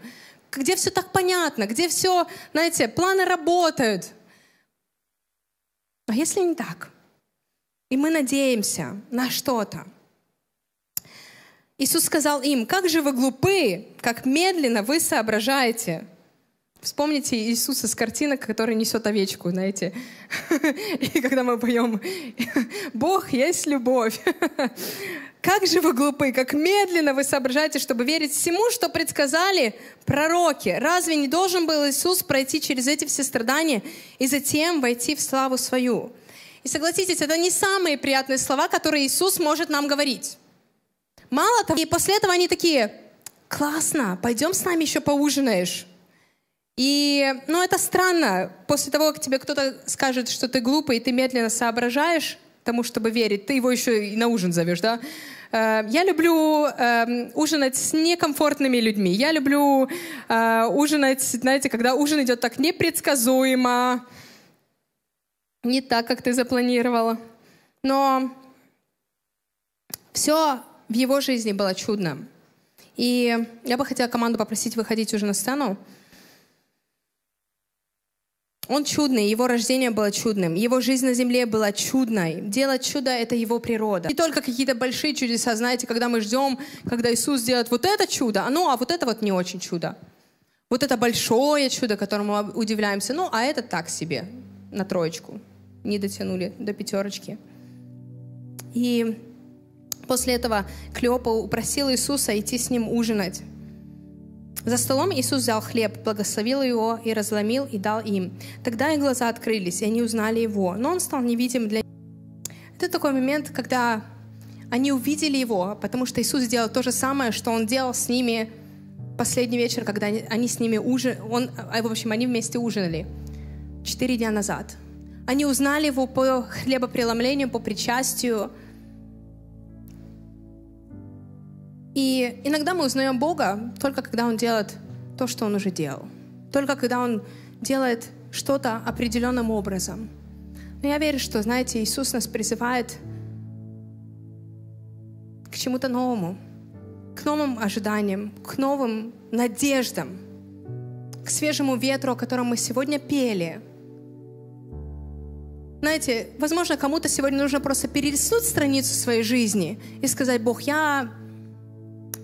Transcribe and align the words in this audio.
где 0.57 0.77
все 0.77 0.91
так 0.91 1.13
понятно, 1.13 1.67
где 1.67 1.89
все, 1.89 2.27
знаете, 2.53 2.89
планы 2.89 3.25
работают. 3.25 4.13
А 6.07 6.15
если 6.15 6.41
не 6.41 6.55
так? 6.55 6.91
И 7.91 7.97
мы 7.97 8.11
надеемся 8.11 9.01
на 9.11 9.31
что-то. 9.31 9.87
Иисус 11.79 12.05
сказал 12.05 12.43
им, 12.43 12.67
как 12.67 12.89
же 12.89 13.03
вы 13.03 13.13
глупы, 13.13 13.89
как 14.01 14.25
медленно 14.25 14.83
вы 14.83 15.01
соображаете. 15.01 16.07
Вспомните 16.81 17.37
Иисуса 17.37 17.87
с 17.87 17.95
картинок, 17.95 18.41
который 18.41 18.75
несет 18.75 19.07
овечку, 19.07 19.51
знаете. 19.51 19.95
И 21.01 21.21
когда 21.21 21.45
мы 21.45 21.59
поем 21.59 22.01
«Бог 22.93 23.33
есть 23.33 23.67
любовь», 23.67 24.21
как 25.43 25.67
же 25.67 25.81
вы 25.81 25.93
глупы, 25.93 26.31
как 26.31 26.53
медленно 26.53 27.15
вы 27.15 27.25
соображаете, 27.25 27.81
чтобы 27.81 28.05
верить 28.05 28.33
всему, 28.33 28.71
что 28.71 28.89
предсказали 28.89 29.75
пророки. 30.07 30.69
Разве 30.81 31.17
не 31.17 31.27
должен 31.27 31.67
был 31.67 31.85
Иисус 31.89 32.23
пройти 32.23 32.61
через 32.61 32.87
эти 32.87 33.07
все 33.07 33.25
страдания 33.25 33.83
и 34.21 34.29
затем 34.29 34.81
войти 34.81 35.17
в 35.17 35.21
славу 35.21 35.59
свою? 35.59 36.13
И 36.63 36.69
согласитесь, 36.69 37.21
это 37.21 37.37
не 37.37 37.51
самые 37.51 37.99
приятные 37.99 38.39
слова, 38.39 38.69
которые 38.69 39.05
Иисус 39.05 39.41
может 39.41 39.69
нам 39.69 39.89
говорить. 39.89 40.39
Мало 41.29 41.65
того, 41.65 41.81
и 41.81 41.87
после 41.87 42.17
этого 42.19 42.33
они 42.33 42.47
такие, 42.47 42.95
классно, 43.49 44.17
пойдем 44.23 44.55
с 44.55 44.65
нами 44.65 44.83
еще 44.83 45.01
поужинаешь. 45.01 45.87
И, 46.77 47.35
ну, 47.49 47.61
это 47.61 47.79
странно. 47.79 48.53
После 48.69 48.93
того, 48.93 49.13
как 49.13 49.21
тебе 49.21 49.41
кто-то 49.41 49.77
скажет, 49.87 50.29
что 50.29 50.47
ты 50.47 50.61
глупый, 50.61 50.99
и 50.99 51.01
ты 51.01 51.11
медленно 51.11 51.51
соображаешь, 51.51 52.39
тому, 52.65 52.83
чтобы 52.83 53.11
верить, 53.11 53.47
ты 53.47 53.55
его 53.55 53.71
еще 53.71 54.09
и 54.09 54.17
на 54.17 54.29
ужин 54.29 54.53
зовешь, 54.53 54.81
да? 54.81 55.01
Э, 55.53 55.85
я 55.89 56.05
люблю 56.05 56.67
э, 56.67 57.31
ужинать 57.35 57.77
с 57.77 57.93
некомфортными 57.93 58.79
людьми. 58.79 59.13
Я 59.13 59.33
люблю 59.33 59.89
э, 60.29 60.65
ужинать, 60.65 61.23
знаете, 61.23 61.69
когда 61.69 61.95
ужин 61.95 62.23
идет 62.23 62.41
так 62.41 62.59
непредсказуемо, 62.59 64.05
не 65.63 65.81
так, 65.83 66.07
как 66.07 66.23
ты 66.23 66.33
запланировала. 66.33 67.19
Но 67.83 68.35
все 70.13 70.61
в 70.89 70.95
его 70.95 71.21
жизни 71.21 71.53
было 71.53 71.75
чудно. 71.75 72.19
И 72.97 73.47
я 73.65 73.77
бы 73.77 73.85
хотела 73.85 74.09
команду 74.09 74.39
попросить 74.39 74.77
выходить 74.77 75.13
уже 75.15 75.27
на 75.27 75.35
сцену. 75.35 75.77
Он 78.69 78.85
чудный, 78.85 79.29
его 79.29 79.49
рождение 79.49 79.91
было 79.91 80.13
чудным, 80.13 80.55
его 80.55 80.81
жизнь 80.81 81.05
на 81.05 81.15
земле 81.15 81.47
была 81.47 81.73
чудной. 81.73 82.41
Делать 82.41 82.85
чудо— 82.85 83.11
это 83.11 83.35
его 83.35 83.59
природа. 83.59 84.09
Не 84.09 84.15
только 84.15 84.41
какие-то 84.41 84.75
большие 84.75 85.15
чудеса, 85.15 85.57
знаете, 85.57 85.87
когда 85.87 86.09
мы 86.09 86.21
ждем, 86.21 86.59
когда 86.89 87.13
Иисус 87.13 87.41
сделает 87.41 87.71
вот 87.71 87.85
это 87.85 88.07
чудо, 88.07 88.45
а 88.47 88.51
ну, 88.51 88.71
а 88.71 88.77
вот 88.77 88.93
это 88.93 89.05
вот 89.05 89.21
не 89.21 89.33
очень 89.33 89.59
чудо. 89.59 89.97
Вот 90.71 90.83
это 90.83 90.97
большое 90.97 91.69
чудо, 91.71 91.97
которому 91.97 92.43
мы 92.45 92.53
удивляемся, 92.53 93.13
ну, 93.15 93.29
а 93.33 93.43
это 93.43 93.63
так 93.63 93.89
себе, 93.89 94.27
на 94.71 94.85
троечку. 94.85 95.41
Не 95.83 95.99
дотянули 95.99 96.53
до 96.59 96.73
пятерочки. 96.73 97.39
И 98.73 99.19
после 100.07 100.35
этого 100.35 100.67
Клеопа 100.95 101.29
упросила 101.29 101.93
Иисуса 101.93 102.39
идти 102.39 102.59
с 102.59 102.71
ним 102.71 102.89
ужинать. 102.89 103.43
За 104.65 104.77
столом 104.77 105.13
Иисус 105.13 105.43
взял 105.43 105.61
хлеб, 105.61 106.05
благословил 106.05 106.63
его 106.63 106.99
и 107.05 107.13
разломил 107.13 107.65
и 107.65 107.79
дал 107.79 108.01
им. 108.01 108.33
Тогда 108.63 108.93
их 108.93 109.01
глаза 109.01 109.29
открылись, 109.29 109.83
и 109.83 109.87
они 109.87 110.03
узнали 110.03 110.41
его, 110.41 110.75
но 110.75 110.91
он 110.91 111.01
стал 111.01 111.21
невидим 111.21 111.69
для 111.69 111.79
них. 111.79 111.87
Это 112.77 112.89
такой 112.89 113.13
момент, 113.13 113.51
когда 113.51 114.03
они 114.71 114.93
увидели 114.93 115.37
его, 115.37 115.77
потому 115.81 116.07
что 116.07 116.21
Иисус 116.21 116.43
сделал 116.43 116.69
то 116.69 116.83
же 116.83 116.93
самое, 116.93 117.33
что 117.33 117.51
он 117.51 117.67
делал 117.67 117.93
с 117.93 118.09
ними 118.09 118.51
последний 119.19 119.59
вечер, 119.59 119.85
когда 119.85 120.07
они 120.07 120.49
с 120.49 120.61
ними 120.61 120.79
ужинали. 120.79 121.21
Он, 121.29 121.51
а, 121.57 121.83
в 121.83 121.87
общем, 121.87 122.13
они 122.13 122.27
вместе 122.27 122.59
ужинали 122.59 123.07
четыре 123.85 124.17
дня 124.17 124.31
назад. 124.31 124.77
Они 125.27 125.45
узнали 125.45 125.87
его 125.87 126.07
по 126.07 126.43
хлебопреломлению, 126.43 127.51
по 127.51 127.59
причастию, 127.59 128.51
И 131.95 132.41
иногда 132.45 132.75
мы 132.75 132.87
узнаем 132.87 133.19
Бога 133.19 133.73
только 133.79 134.03
когда 134.03 134.27
Он 134.27 134.37
делает 134.37 134.77
то, 135.19 135.27
что 135.27 135.45
Он 135.45 135.55
уже 135.55 135.71
делал. 135.71 136.07
Только 136.53 136.77
когда 136.77 137.01
Он 137.01 137.23
делает 137.61 138.09
что-то 138.31 138.79
определенным 138.79 139.51
образом. 139.51 140.09
Но 140.83 140.89
я 140.89 140.99
верю, 140.99 141.19
что, 141.19 141.43
знаете, 141.43 141.83
Иисус 141.83 142.13
нас 142.13 142.27
призывает 142.27 142.99
к 145.51 145.55
чему-то 145.55 145.89
новому, 145.89 146.37
к 147.15 147.25
новым 147.25 147.59
ожиданиям, 147.59 148.33
к 148.43 148.59
новым 148.59 149.13
надеждам, 149.31 150.19
к 151.25 151.31
свежему 151.31 151.77
ветру, 151.77 152.13
о 152.13 152.17
котором 152.17 152.47
мы 152.47 152.57
сегодня 152.57 152.99
пели. 152.99 153.61
Знаете, 155.81 156.29
возможно, 156.39 156.77
кому-то 156.77 157.09
сегодня 157.09 157.39
нужно 157.43 157.61
просто 157.61 157.87
перелистнуть 157.87 158.45
страницу 158.45 158.95
своей 158.95 159.23
жизни 159.23 159.79
и 160.01 160.07
сказать, 160.07 160.43
Бог, 160.43 160.63
я 160.63 161.13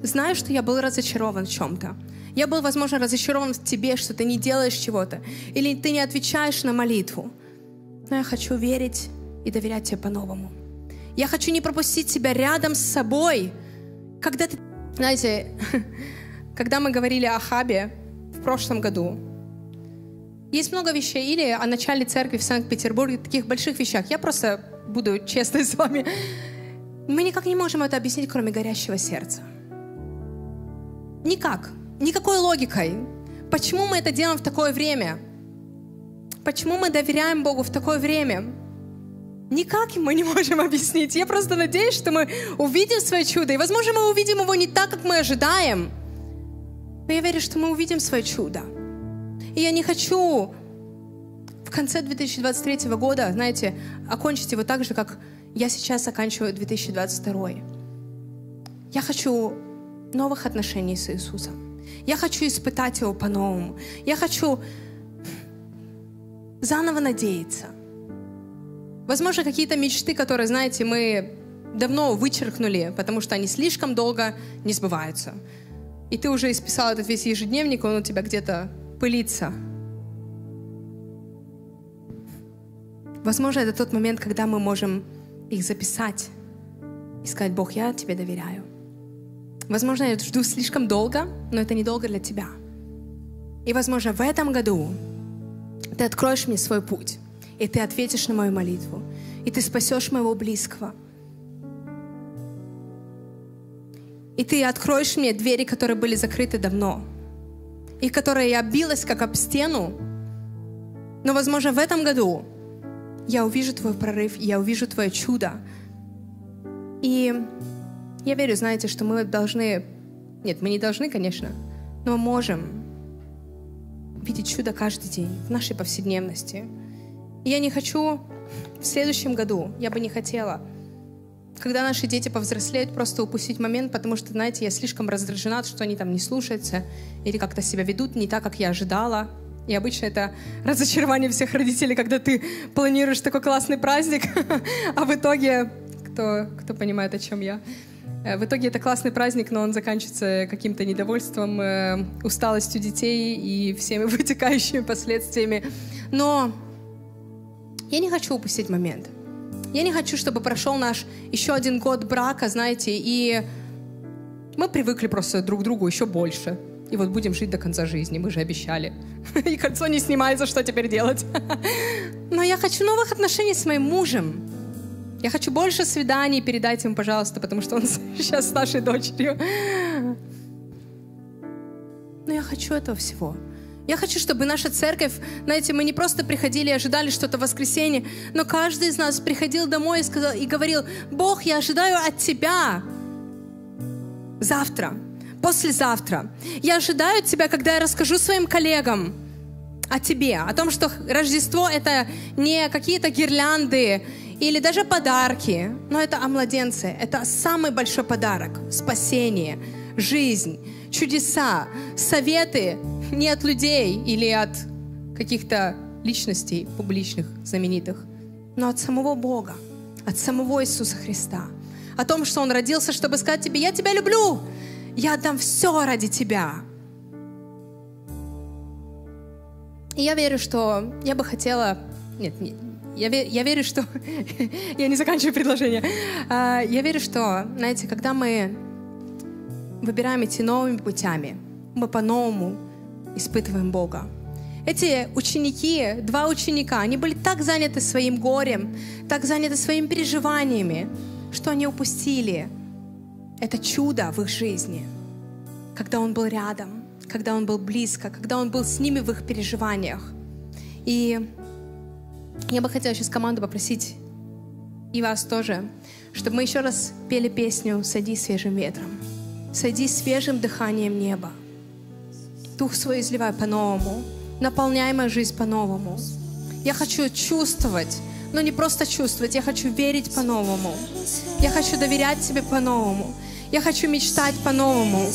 знаю, 0.02 0.34
что 0.34 0.52
я 0.52 0.62
был 0.62 0.80
разочарован 0.80 1.46
в 1.46 1.50
чем-то. 1.50 1.96
Я 2.34 2.46
был, 2.46 2.60
возможно, 2.62 2.98
разочарован 2.98 3.52
в 3.52 3.64
тебе, 3.64 3.96
что 3.96 4.14
ты 4.14 4.24
не 4.24 4.38
делаешь 4.38 4.74
чего-то, 4.74 5.20
или 5.54 5.74
ты 5.74 5.90
не 5.90 6.00
отвечаешь 6.00 6.62
на 6.64 6.72
молитву. 6.72 7.30
Но 8.10 8.16
я 8.16 8.22
хочу 8.22 8.54
верить 8.54 9.08
и 9.44 9.50
доверять 9.50 9.84
тебе 9.84 9.98
по-новому. 9.98 10.52
Я 11.16 11.26
хочу 11.26 11.50
не 11.50 11.60
пропустить 11.60 12.06
тебя 12.06 12.32
рядом 12.32 12.74
с 12.74 12.80
собой, 12.80 13.52
когда 14.20 14.46
ты 14.46 14.58
Знаете, 14.94 15.46
когда 16.56 16.80
мы 16.80 16.90
говорили 16.90 17.26
о 17.26 17.38
Хабе 17.38 17.92
в 18.32 18.42
прошлом 18.42 18.80
году, 18.80 19.18
есть 20.52 20.72
много 20.72 20.92
вещей, 20.92 21.32
или 21.32 21.50
о 21.50 21.66
начале 21.66 22.04
церкви 22.04 22.38
в 22.38 22.42
Санкт-Петербурге, 22.42 23.18
таких 23.18 23.46
больших 23.46 23.78
вещах. 23.78 24.10
Я 24.10 24.18
просто 24.18 24.60
буду 24.88 25.18
честной 25.26 25.64
с 25.64 25.74
вами. 25.74 26.06
Мы 27.06 27.22
никак 27.22 27.46
не 27.46 27.54
можем 27.54 27.82
это 27.82 27.96
объяснить, 27.96 28.28
кроме 28.28 28.50
горящего 28.50 28.96
сердца. 28.96 29.42
Никак. 31.28 31.70
Никакой 32.00 32.38
логикой. 32.38 32.94
Почему 33.50 33.86
мы 33.86 33.98
это 33.98 34.12
делаем 34.12 34.38
в 34.38 34.42
такое 34.42 34.72
время? 34.72 35.18
Почему 36.42 36.78
мы 36.78 36.88
доверяем 36.88 37.42
Богу 37.42 37.62
в 37.62 37.70
такое 37.70 37.98
время? 37.98 38.44
Никак 39.50 39.94
мы 39.96 40.14
не 40.14 40.24
можем 40.34 40.58
объяснить. 40.58 41.14
Я 41.14 41.26
просто 41.26 41.54
надеюсь, 41.54 41.94
что 41.94 42.12
мы 42.12 42.30
увидим 42.56 43.00
свое 43.00 43.26
чудо. 43.26 43.52
И, 43.52 43.58
возможно, 43.58 43.92
мы 43.92 44.10
увидим 44.10 44.40
его 44.40 44.54
не 44.54 44.66
так, 44.66 44.88
как 44.88 45.04
мы 45.04 45.18
ожидаем. 45.18 45.90
Но 47.06 47.12
я 47.12 47.20
верю, 47.20 47.42
что 47.42 47.58
мы 47.58 47.70
увидим 47.72 48.00
свое 48.00 48.22
чудо. 48.22 48.62
И 49.54 49.60
я 49.60 49.70
не 49.70 49.82
хочу 49.82 50.54
в 51.66 51.70
конце 51.70 52.00
2023 52.00 52.88
года, 52.96 53.30
знаете, 53.32 53.74
окончить 54.08 54.52
его 54.52 54.64
так 54.64 54.82
же, 54.82 54.94
как 54.94 55.18
я 55.54 55.68
сейчас 55.68 56.08
оканчиваю 56.08 56.54
2022. 56.54 57.50
Я 58.92 59.02
хочу 59.02 59.67
новых 60.14 60.46
отношений 60.46 60.96
с 60.96 61.10
Иисусом. 61.10 61.80
Я 62.06 62.16
хочу 62.16 62.46
испытать 62.46 63.00
Его 63.00 63.14
по-новому. 63.14 63.78
Я 64.06 64.16
хочу 64.16 64.58
заново 66.60 67.00
надеяться. 67.00 67.66
Возможно, 69.06 69.44
какие-то 69.44 69.76
мечты, 69.76 70.14
которые, 70.14 70.46
знаете, 70.46 70.84
мы 70.84 71.34
давно 71.74 72.14
вычеркнули, 72.14 72.92
потому 72.96 73.20
что 73.20 73.34
они 73.34 73.46
слишком 73.46 73.94
долго 73.94 74.34
не 74.64 74.72
сбываются. 74.72 75.34
И 76.10 76.18
ты 76.18 76.30
уже 76.30 76.50
исписал 76.50 76.92
этот 76.92 77.08
весь 77.08 77.26
ежедневник, 77.26 77.84
он 77.84 77.96
у 77.96 78.02
тебя 78.02 78.22
где-то 78.22 78.70
пылиться. 79.00 79.52
Возможно, 83.24 83.60
это 83.60 83.72
тот 83.72 83.92
момент, 83.92 84.20
когда 84.20 84.46
мы 84.46 84.58
можем 84.58 85.04
их 85.50 85.62
записать 85.62 86.28
и 87.24 87.26
сказать, 87.26 87.52
Бог, 87.52 87.72
я 87.72 87.92
тебе 87.92 88.14
доверяю. 88.14 88.67
Возможно, 89.68 90.04
я 90.04 90.18
жду 90.18 90.42
слишком 90.42 90.88
долго, 90.88 91.26
но 91.52 91.60
это 91.60 91.74
недолго 91.74 92.08
для 92.08 92.18
тебя. 92.18 92.46
И, 93.66 93.72
возможно, 93.72 94.12
в 94.12 94.20
этом 94.20 94.52
году 94.52 94.88
ты 95.96 96.04
откроешь 96.04 96.46
мне 96.46 96.56
свой 96.56 96.80
путь, 96.80 97.18
и 97.58 97.68
ты 97.68 97.80
ответишь 97.80 98.28
на 98.28 98.34
мою 98.34 98.52
молитву, 98.52 99.02
и 99.44 99.50
ты 99.50 99.60
спасешь 99.60 100.10
моего 100.12 100.34
близкого. 100.34 100.94
И 104.36 104.44
ты 104.44 104.64
откроешь 104.64 105.16
мне 105.16 105.32
двери, 105.32 105.64
которые 105.64 105.96
были 105.96 106.14
закрыты 106.14 106.58
давно— 106.58 107.02
и 108.00 108.08
которая 108.10 108.48
я 108.48 108.62
билась 108.62 109.04
как 109.04 109.22
об 109.22 109.34
стену. 109.34 109.92
Но, 111.24 111.32
возможно, 111.34 111.72
в 111.72 111.78
этом 111.78 112.04
году 112.04 112.44
я 113.26 113.44
увижу 113.44 113.74
твой 113.74 113.94
прорыв, 113.94 114.36
я 114.36 114.58
увижу 114.58 114.86
твое 114.86 115.10
чудо. 115.10 115.52
И 117.02 117.34
я 118.28 118.34
верю, 118.34 118.54
знаете, 118.56 118.88
что 118.88 119.04
мы 119.04 119.24
должны... 119.24 119.84
Нет, 120.44 120.60
мы 120.60 120.68
не 120.68 120.78
должны, 120.78 121.10
конечно, 121.10 121.48
но 122.04 122.18
можем 122.18 122.84
видеть 124.22 124.48
чудо 124.48 124.72
каждый 124.74 125.08
день 125.08 125.30
в 125.46 125.50
нашей 125.50 125.74
повседневности. 125.74 126.66
И 127.44 127.50
я 127.50 127.58
не 127.58 127.70
хочу 127.70 128.20
в 128.80 128.84
следующем 128.84 129.34
году, 129.34 129.72
я 129.78 129.90
бы 129.90 129.98
не 129.98 130.10
хотела, 130.10 130.60
когда 131.58 131.82
наши 131.82 132.06
дети 132.06 132.28
повзрослеют, 132.28 132.92
просто 132.92 133.22
упустить 133.22 133.58
момент, 133.58 133.92
потому 133.92 134.14
что, 134.14 134.32
знаете, 134.32 134.64
я 134.64 134.70
слишком 134.70 135.08
раздражена, 135.08 135.64
что 135.64 135.82
они 135.82 135.96
там 135.96 136.12
не 136.12 136.18
слушаются 136.18 136.84
или 137.24 137.38
как-то 137.38 137.62
себя 137.62 137.82
ведут 137.82 138.14
не 138.14 138.28
так, 138.28 138.42
как 138.42 138.60
я 138.60 138.68
ожидала. 138.68 139.28
И 139.66 139.74
обычно 139.74 140.06
это 140.06 140.34
разочарование 140.64 141.30
всех 141.30 141.54
родителей, 141.54 141.96
когда 141.96 142.18
ты 142.18 142.42
планируешь 142.74 143.20
такой 143.20 143.40
классный 143.40 143.78
праздник, 143.78 144.22
а 144.96 145.04
в 145.04 145.14
итоге, 145.14 145.70
кто, 146.12 146.46
кто 146.60 146.74
понимает, 146.74 147.14
о 147.14 147.18
чем 147.18 147.40
я, 147.40 147.60
в 148.24 148.44
итоге 148.44 148.68
это 148.68 148.78
классный 148.78 149.12
праздник, 149.12 149.50
но 149.50 149.60
он 149.60 149.72
заканчивается 149.72 150.46
каким-то 150.50 150.84
недовольством, 150.84 151.60
э, 151.60 152.04
усталостью 152.24 152.80
детей 152.80 153.36
и 153.36 153.74
всеми 153.74 154.04
вытекающими 154.16 154.80
последствиями. 154.80 155.64
Но 156.10 156.52
я 157.90 158.00
не 158.00 158.10
хочу 158.10 158.34
упустить 158.34 158.68
момент. 158.68 159.08
Я 159.72 159.82
не 159.82 159.92
хочу, 159.92 160.16
чтобы 160.16 160.40
прошел 160.40 160.76
наш 160.76 161.06
еще 161.32 161.52
один 161.52 161.78
год 161.78 162.04
брака, 162.04 162.48
знаете, 162.48 162.90
и 162.94 163.42
мы 164.56 164.68
привыкли 164.68 165.06
просто 165.06 165.42
друг 165.42 165.60
к 165.60 165.62
другу 165.62 165.86
еще 165.86 166.06
больше. 166.06 166.58
И 166.90 166.96
вот 166.96 167.10
будем 167.10 167.34
жить 167.34 167.50
до 167.50 167.58
конца 167.58 167.86
жизни, 167.86 168.18
мы 168.18 168.30
же 168.30 168.40
обещали. 168.40 168.92
И 169.44 169.56
кольцо 169.56 169.86
не 169.86 170.00
снимается, 170.00 170.46
что 170.46 170.62
теперь 170.64 170.88
делать? 170.88 171.24
Но 172.30 172.42
я 172.42 172.56
хочу 172.56 172.84
новых 172.84 173.12
отношений 173.12 173.54
с 173.54 173.66
моим 173.66 173.82
мужем. 173.82 174.48
Я 175.20 175.30
хочу 175.30 175.50
больше 175.50 175.84
свиданий, 175.84 176.40
передайте 176.40 176.86
ему, 176.86 176.94
пожалуйста, 176.94 177.40
потому 177.40 177.60
что 177.60 177.76
он 177.76 177.82
сейчас 178.18 178.50
с 178.50 178.52
нашей 178.52 178.80
дочерью. 178.80 179.38
Но 182.26 182.32
я 182.32 182.42
хочу 182.42 182.74
этого 182.74 182.96
всего. 182.96 183.36
Я 183.88 183.96
хочу, 183.96 184.18
чтобы 184.18 184.44
наша 184.44 184.70
церковь, 184.70 185.12
знаете, 185.44 185.72
мы 185.72 185.82
не 185.82 185.94
просто 185.94 186.22
приходили 186.24 186.68
и 186.68 186.72
ожидали 186.72 187.08
что-то 187.08 187.38
в 187.38 187.40
воскресенье, 187.40 188.04
но 188.34 188.44
каждый 188.44 188.88
из 188.88 188.98
нас 188.98 189.18
приходил 189.18 189.66
домой 189.66 190.00
и, 190.00 190.02
сказал, 190.02 190.34
и 190.34 190.46
говорил, 190.46 190.82
Бог, 191.10 191.42
я 191.42 191.56
ожидаю 191.56 191.96
от 192.06 192.18
Тебя 192.18 192.82
завтра, 194.40 194.94
послезавтра. 195.42 196.30
Я 196.62 196.76
ожидаю 196.76 197.20
от 197.20 197.24
Тебя, 197.24 197.48
когда 197.48 197.74
я 197.74 197.80
расскажу 197.80 198.18
своим 198.18 198.46
коллегам 198.46 199.14
о 199.88 199.98
Тебе, 199.98 200.36
о 200.36 200.52
том, 200.52 200.70
что 200.70 200.92
Рождество— 201.08 201.66
это 201.70 202.06
не 202.36 202.68
какие-то 202.68 203.08
гирлянды 203.08 204.02
или 204.40 204.60
даже 204.60 204.84
подарки, 204.84 205.70
но 205.90 206.00
это 206.00 206.18
о 206.18 206.28
младенце. 206.28 206.86
Это 206.88 207.24
самый 207.24 207.70
большой 207.70 208.04
подарок— 208.04 208.60
спасение, 208.70 209.58
жизнь, 209.96 210.58
чудеса, 210.90 211.66
советы, 211.96 212.78
не 213.12 213.28
от 213.28 213.42
людей 213.42 214.00
или 214.04 214.28
от 214.30 214.50
каких-то 215.16 215.74
личностей 216.04 216.68
публичных, 216.76 217.26
знаменитых, 217.44 218.04
но 218.56 218.68
от 218.68 218.78
самого 218.78 219.14
Бога, 219.14 219.54
от 220.06 220.18
самого 220.18 220.62
Иисуса 220.62 220.96
Христа. 220.96 221.46
О 221.96 222.04
том, 222.04 222.24
что 222.24 222.40
Он 222.40 222.52
родился, 222.52 222.92
чтобы 222.92 223.18
сказать 223.18 223.40
тебе, 223.40 223.60
я 223.60 223.72
тебя 223.72 223.92
люблю, 223.92 224.40
я 224.96 225.14
отдам 225.14 225.38
все 225.38 225.84
ради 225.84 226.06
тебя. 226.06 226.54
И 229.96 230.02
я 230.02 230.14
верю, 230.14 230.38
что 230.38 230.94
я 231.04 231.16
бы 231.16 231.24
хотела... 231.24 231.78
Нет, 232.20 232.40
не, 232.40 232.54
я, 232.98 233.22
я 233.22 233.42
верю, 233.42 233.64
что... 233.64 233.84
я 234.78 234.88
не 234.88 234.96
заканчиваю 234.96 235.34
предложение. 235.34 235.82
А, 236.28 236.60
я 236.60 236.82
верю, 236.82 237.00
что, 237.00 237.46
знаете, 237.56 237.86
когда 237.86 238.12
мы 238.12 238.56
выбираем 239.82 240.24
идти 240.24 240.42
новыми 240.42 240.76
путями, 240.78 241.36
мы 241.74 241.88
по-новому 241.88 242.56
испытываем 243.16 243.70
Бога. 243.70 244.08
Эти 244.66 245.08
ученики, 245.14 246.00
два 246.02 246.28
ученика, 246.28 246.80
они 246.80 246.96
были 246.96 247.14
так 247.14 247.42
заняты 247.42 247.80
своим 247.80 248.16
горем, 248.16 248.76
так 249.08 249.24
заняты 249.24 249.56
своими 249.56 249.86
переживаниями, 249.86 250.88
что 251.32 251.50
они 251.50 251.66
упустили 251.66 252.48
это 253.40 253.58
чудо 253.58 254.12
в 254.12 254.20
их 254.20 254.28
жизни, 254.28 254.84
когда 255.74 256.00
Он 256.00 256.12
был 256.12 256.26
рядом, 256.26 256.84
когда 257.08 257.34
Он 257.34 257.46
был 257.46 257.58
близко, 257.58 258.10
когда 258.10 258.38
Он 258.38 258.50
был 258.50 258.64
с 258.64 258.80
ними 258.80 259.00
в 259.00 259.10
их 259.10 259.26
переживаниях. 259.26 260.12
И 260.84 261.28
я 262.50 262.60
бы 262.60 262.68
хотела 262.68 262.94
сейчас 262.94 263.08
команду 263.08 263.40
попросить 263.40 263.94
и 264.92 265.02
вас 265.02 265.24
тоже, 265.24 265.64
чтобы 266.12 266.36
мы 266.36 266.42
еще 266.42 266.60
раз 266.60 266.92
пели 267.08 267.28
песню 267.28 267.84
«Сади 267.84 268.16
свежим 268.16 268.56
ветром», 268.56 268.90
«Сади 269.52 269.86
свежим 269.86 270.40
дыханием 270.40 270.98
неба». 270.98 271.30
Дух 272.56 272.74
свой 272.74 273.00
изливай 273.00 273.32
по-новому. 273.32 274.02
Наполняй 274.40 274.92
мою 274.92 275.10
жизнь 275.10 275.36
по-новому. 275.36 275.98
Я 276.64 276.74
хочу 276.74 277.08
чувствовать, 277.10 277.98
но 278.32 278.40
не 278.40 278.50
просто 278.50 278.86
чувствовать, 278.86 279.34
я 279.34 279.42
хочу 279.42 279.68
верить 279.68 280.12
по-новому. 280.12 280.74
Я 281.40 281.50
хочу 281.50 281.78
доверять 281.78 282.20
Тебе 282.20 282.42
по-новому. 282.42 283.14
Я 283.52 283.60
хочу 283.60 283.88
мечтать 283.88 284.34
по-новому. 284.44 285.06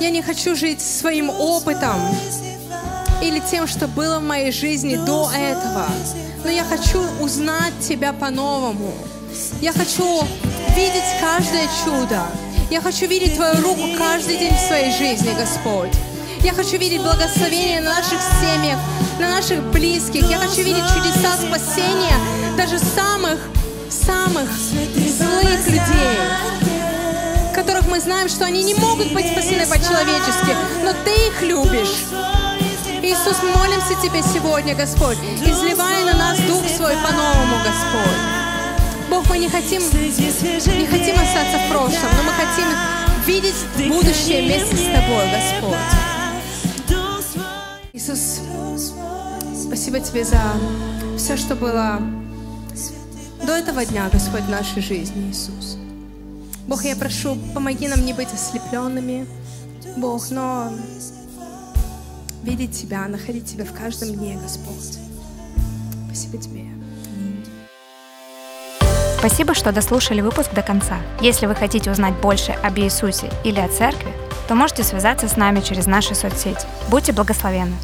Я 0.00 0.10
не 0.10 0.22
хочу 0.22 0.54
жить 0.54 0.80
своим 0.80 1.30
опытом 1.30 2.00
или 3.22 3.40
тем, 3.50 3.66
что 3.66 3.86
было 3.86 4.18
в 4.18 4.22
моей 4.22 4.52
жизни 4.52 4.96
до 4.96 5.30
этого. 5.30 5.86
Но 6.44 6.50
я 6.50 6.64
хочу 6.64 7.00
узнать 7.20 7.72
Тебя 7.80 8.12
по-новому. 8.12 8.92
Я 9.60 9.72
хочу 9.72 10.24
видеть 10.74 11.20
каждое 11.20 11.68
чудо. 11.84 12.22
Я 12.70 12.80
хочу 12.80 13.06
видеть 13.06 13.36
Твою 13.36 13.62
руку 13.62 13.82
каждый 13.96 14.38
день 14.38 14.54
в 14.54 14.66
своей 14.66 14.90
жизни, 14.92 15.30
Господь. 15.38 15.92
Я 16.42 16.52
хочу 16.52 16.76
видеть 16.76 17.00
благословение 17.00 17.80
на 17.80 17.94
наших 17.94 18.18
семьях, 18.40 18.78
на 19.20 19.30
наших 19.30 19.62
близких. 19.70 20.28
Я 20.28 20.38
хочу 20.38 20.62
видеть 20.62 20.84
чудеса 20.88 21.36
спасения 21.36 22.16
даже 22.56 22.78
самых, 22.78 23.38
самых 23.88 24.50
злых 24.50 25.66
людей, 25.68 26.18
которых 27.54 27.86
мы 27.88 28.00
знаем, 28.00 28.28
что 28.28 28.44
они 28.44 28.64
не 28.64 28.74
могут 28.74 29.12
быть 29.12 29.30
спасены 29.30 29.66
по-человечески, 29.66 30.56
но 30.82 30.92
Ты 31.04 31.10
их 31.28 31.42
любишь. 31.42 32.31
Иисус, 33.02 33.42
молимся 33.42 33.94
Тебе 34.00 34.22
сегодня, 34.22 34.76
Господь, 34.76 35.18
изливай 35.44 36.04
на 36.04 36.14
нас 36.14 36.38
Дух 36.42 36.62
Свой 36.68 36.94
по-новому, 36.94 37.56
Господь. 37.64 38.22
Бог, 39.10 39.28
мы 39.28 39.38
не 39.38 39.48
хотим, 39.48 39.82
не 39.82 40.86
хотим 40.86 41.16
остаться 41.16 41.58
в 41.58 41.68
прошлом, 41.68 42.10
но 42.16 42.22
мы 42.22 42.32
хотим 42.32 42.68
видеть 43.26 43.56
будущее 43.88 44.42
вместе 44.42 44.76
с 44.76 44.84
Тобой, 44.84 45.28
Господь. 45.32 45.78
Иисус, 47.92 48.40
спасибо 49.66 49.98
Тебе 49.98 50.24
за 50.24 50.40
все, 51.18 51.36
что 51.36 51.56
было 51.56 52.00
до 53.44 53.56
этого 53.56 53.84
дня, 53.84 54.08
Господь, 54.12 54.42
в 54.42 54.50
нашей 54.50 54.80
жизни, 54.80 55.28
Иисус. 55.28 55.76
Бог, 56.68 56.84
я 56.84 56.94
прошу, 56.94 57.36
помоги 57.52 57.88
нам 57.88 58.06
не 58.06 58.12
быть 58.12 58.32
ослепленными, 58.32 59.26
Бог, 59.96 60.30
но 60.30 60.72
видеть 62.42 62.78
Тебя, 62.78 63.06
находить 63.08 63.46
Тебя 63.46 63.64
в 63.64 63.72
каждом 63.72 64.14
дне, 64.14 64.38
Господь. 64.40 64.98
Спасибо 66.06 66.38
Тебе. 66.38 66.64
Спасибо, 69.18 69.54
что 69.54 69.70
дослушали 69.70 70.20
выпуск 70.20 70.52
до 70.52 70.62
конца. 70.62 70.98
Если 71.20 71.46
вы 71.46 71.54
хотите 71.54 71.92
узнать 71.92 72.14
больше 72.14 72.52
об 72.52 72.76
Иисусе 72.78 73.30
или 73.44 73.60
о 73.60 73.68
церкви, 73.68 74.12
то 74.48 74.56
можете 74.56 74.82
связаться 74.82 75.28
с 75.28 75.36
нами 75.36 75.60
через 75.60 75.86
наши 75.86 76.16
соцсети. 76.16 76.66
Будьте 76.90 77.12
благословенны! 77.12 77.76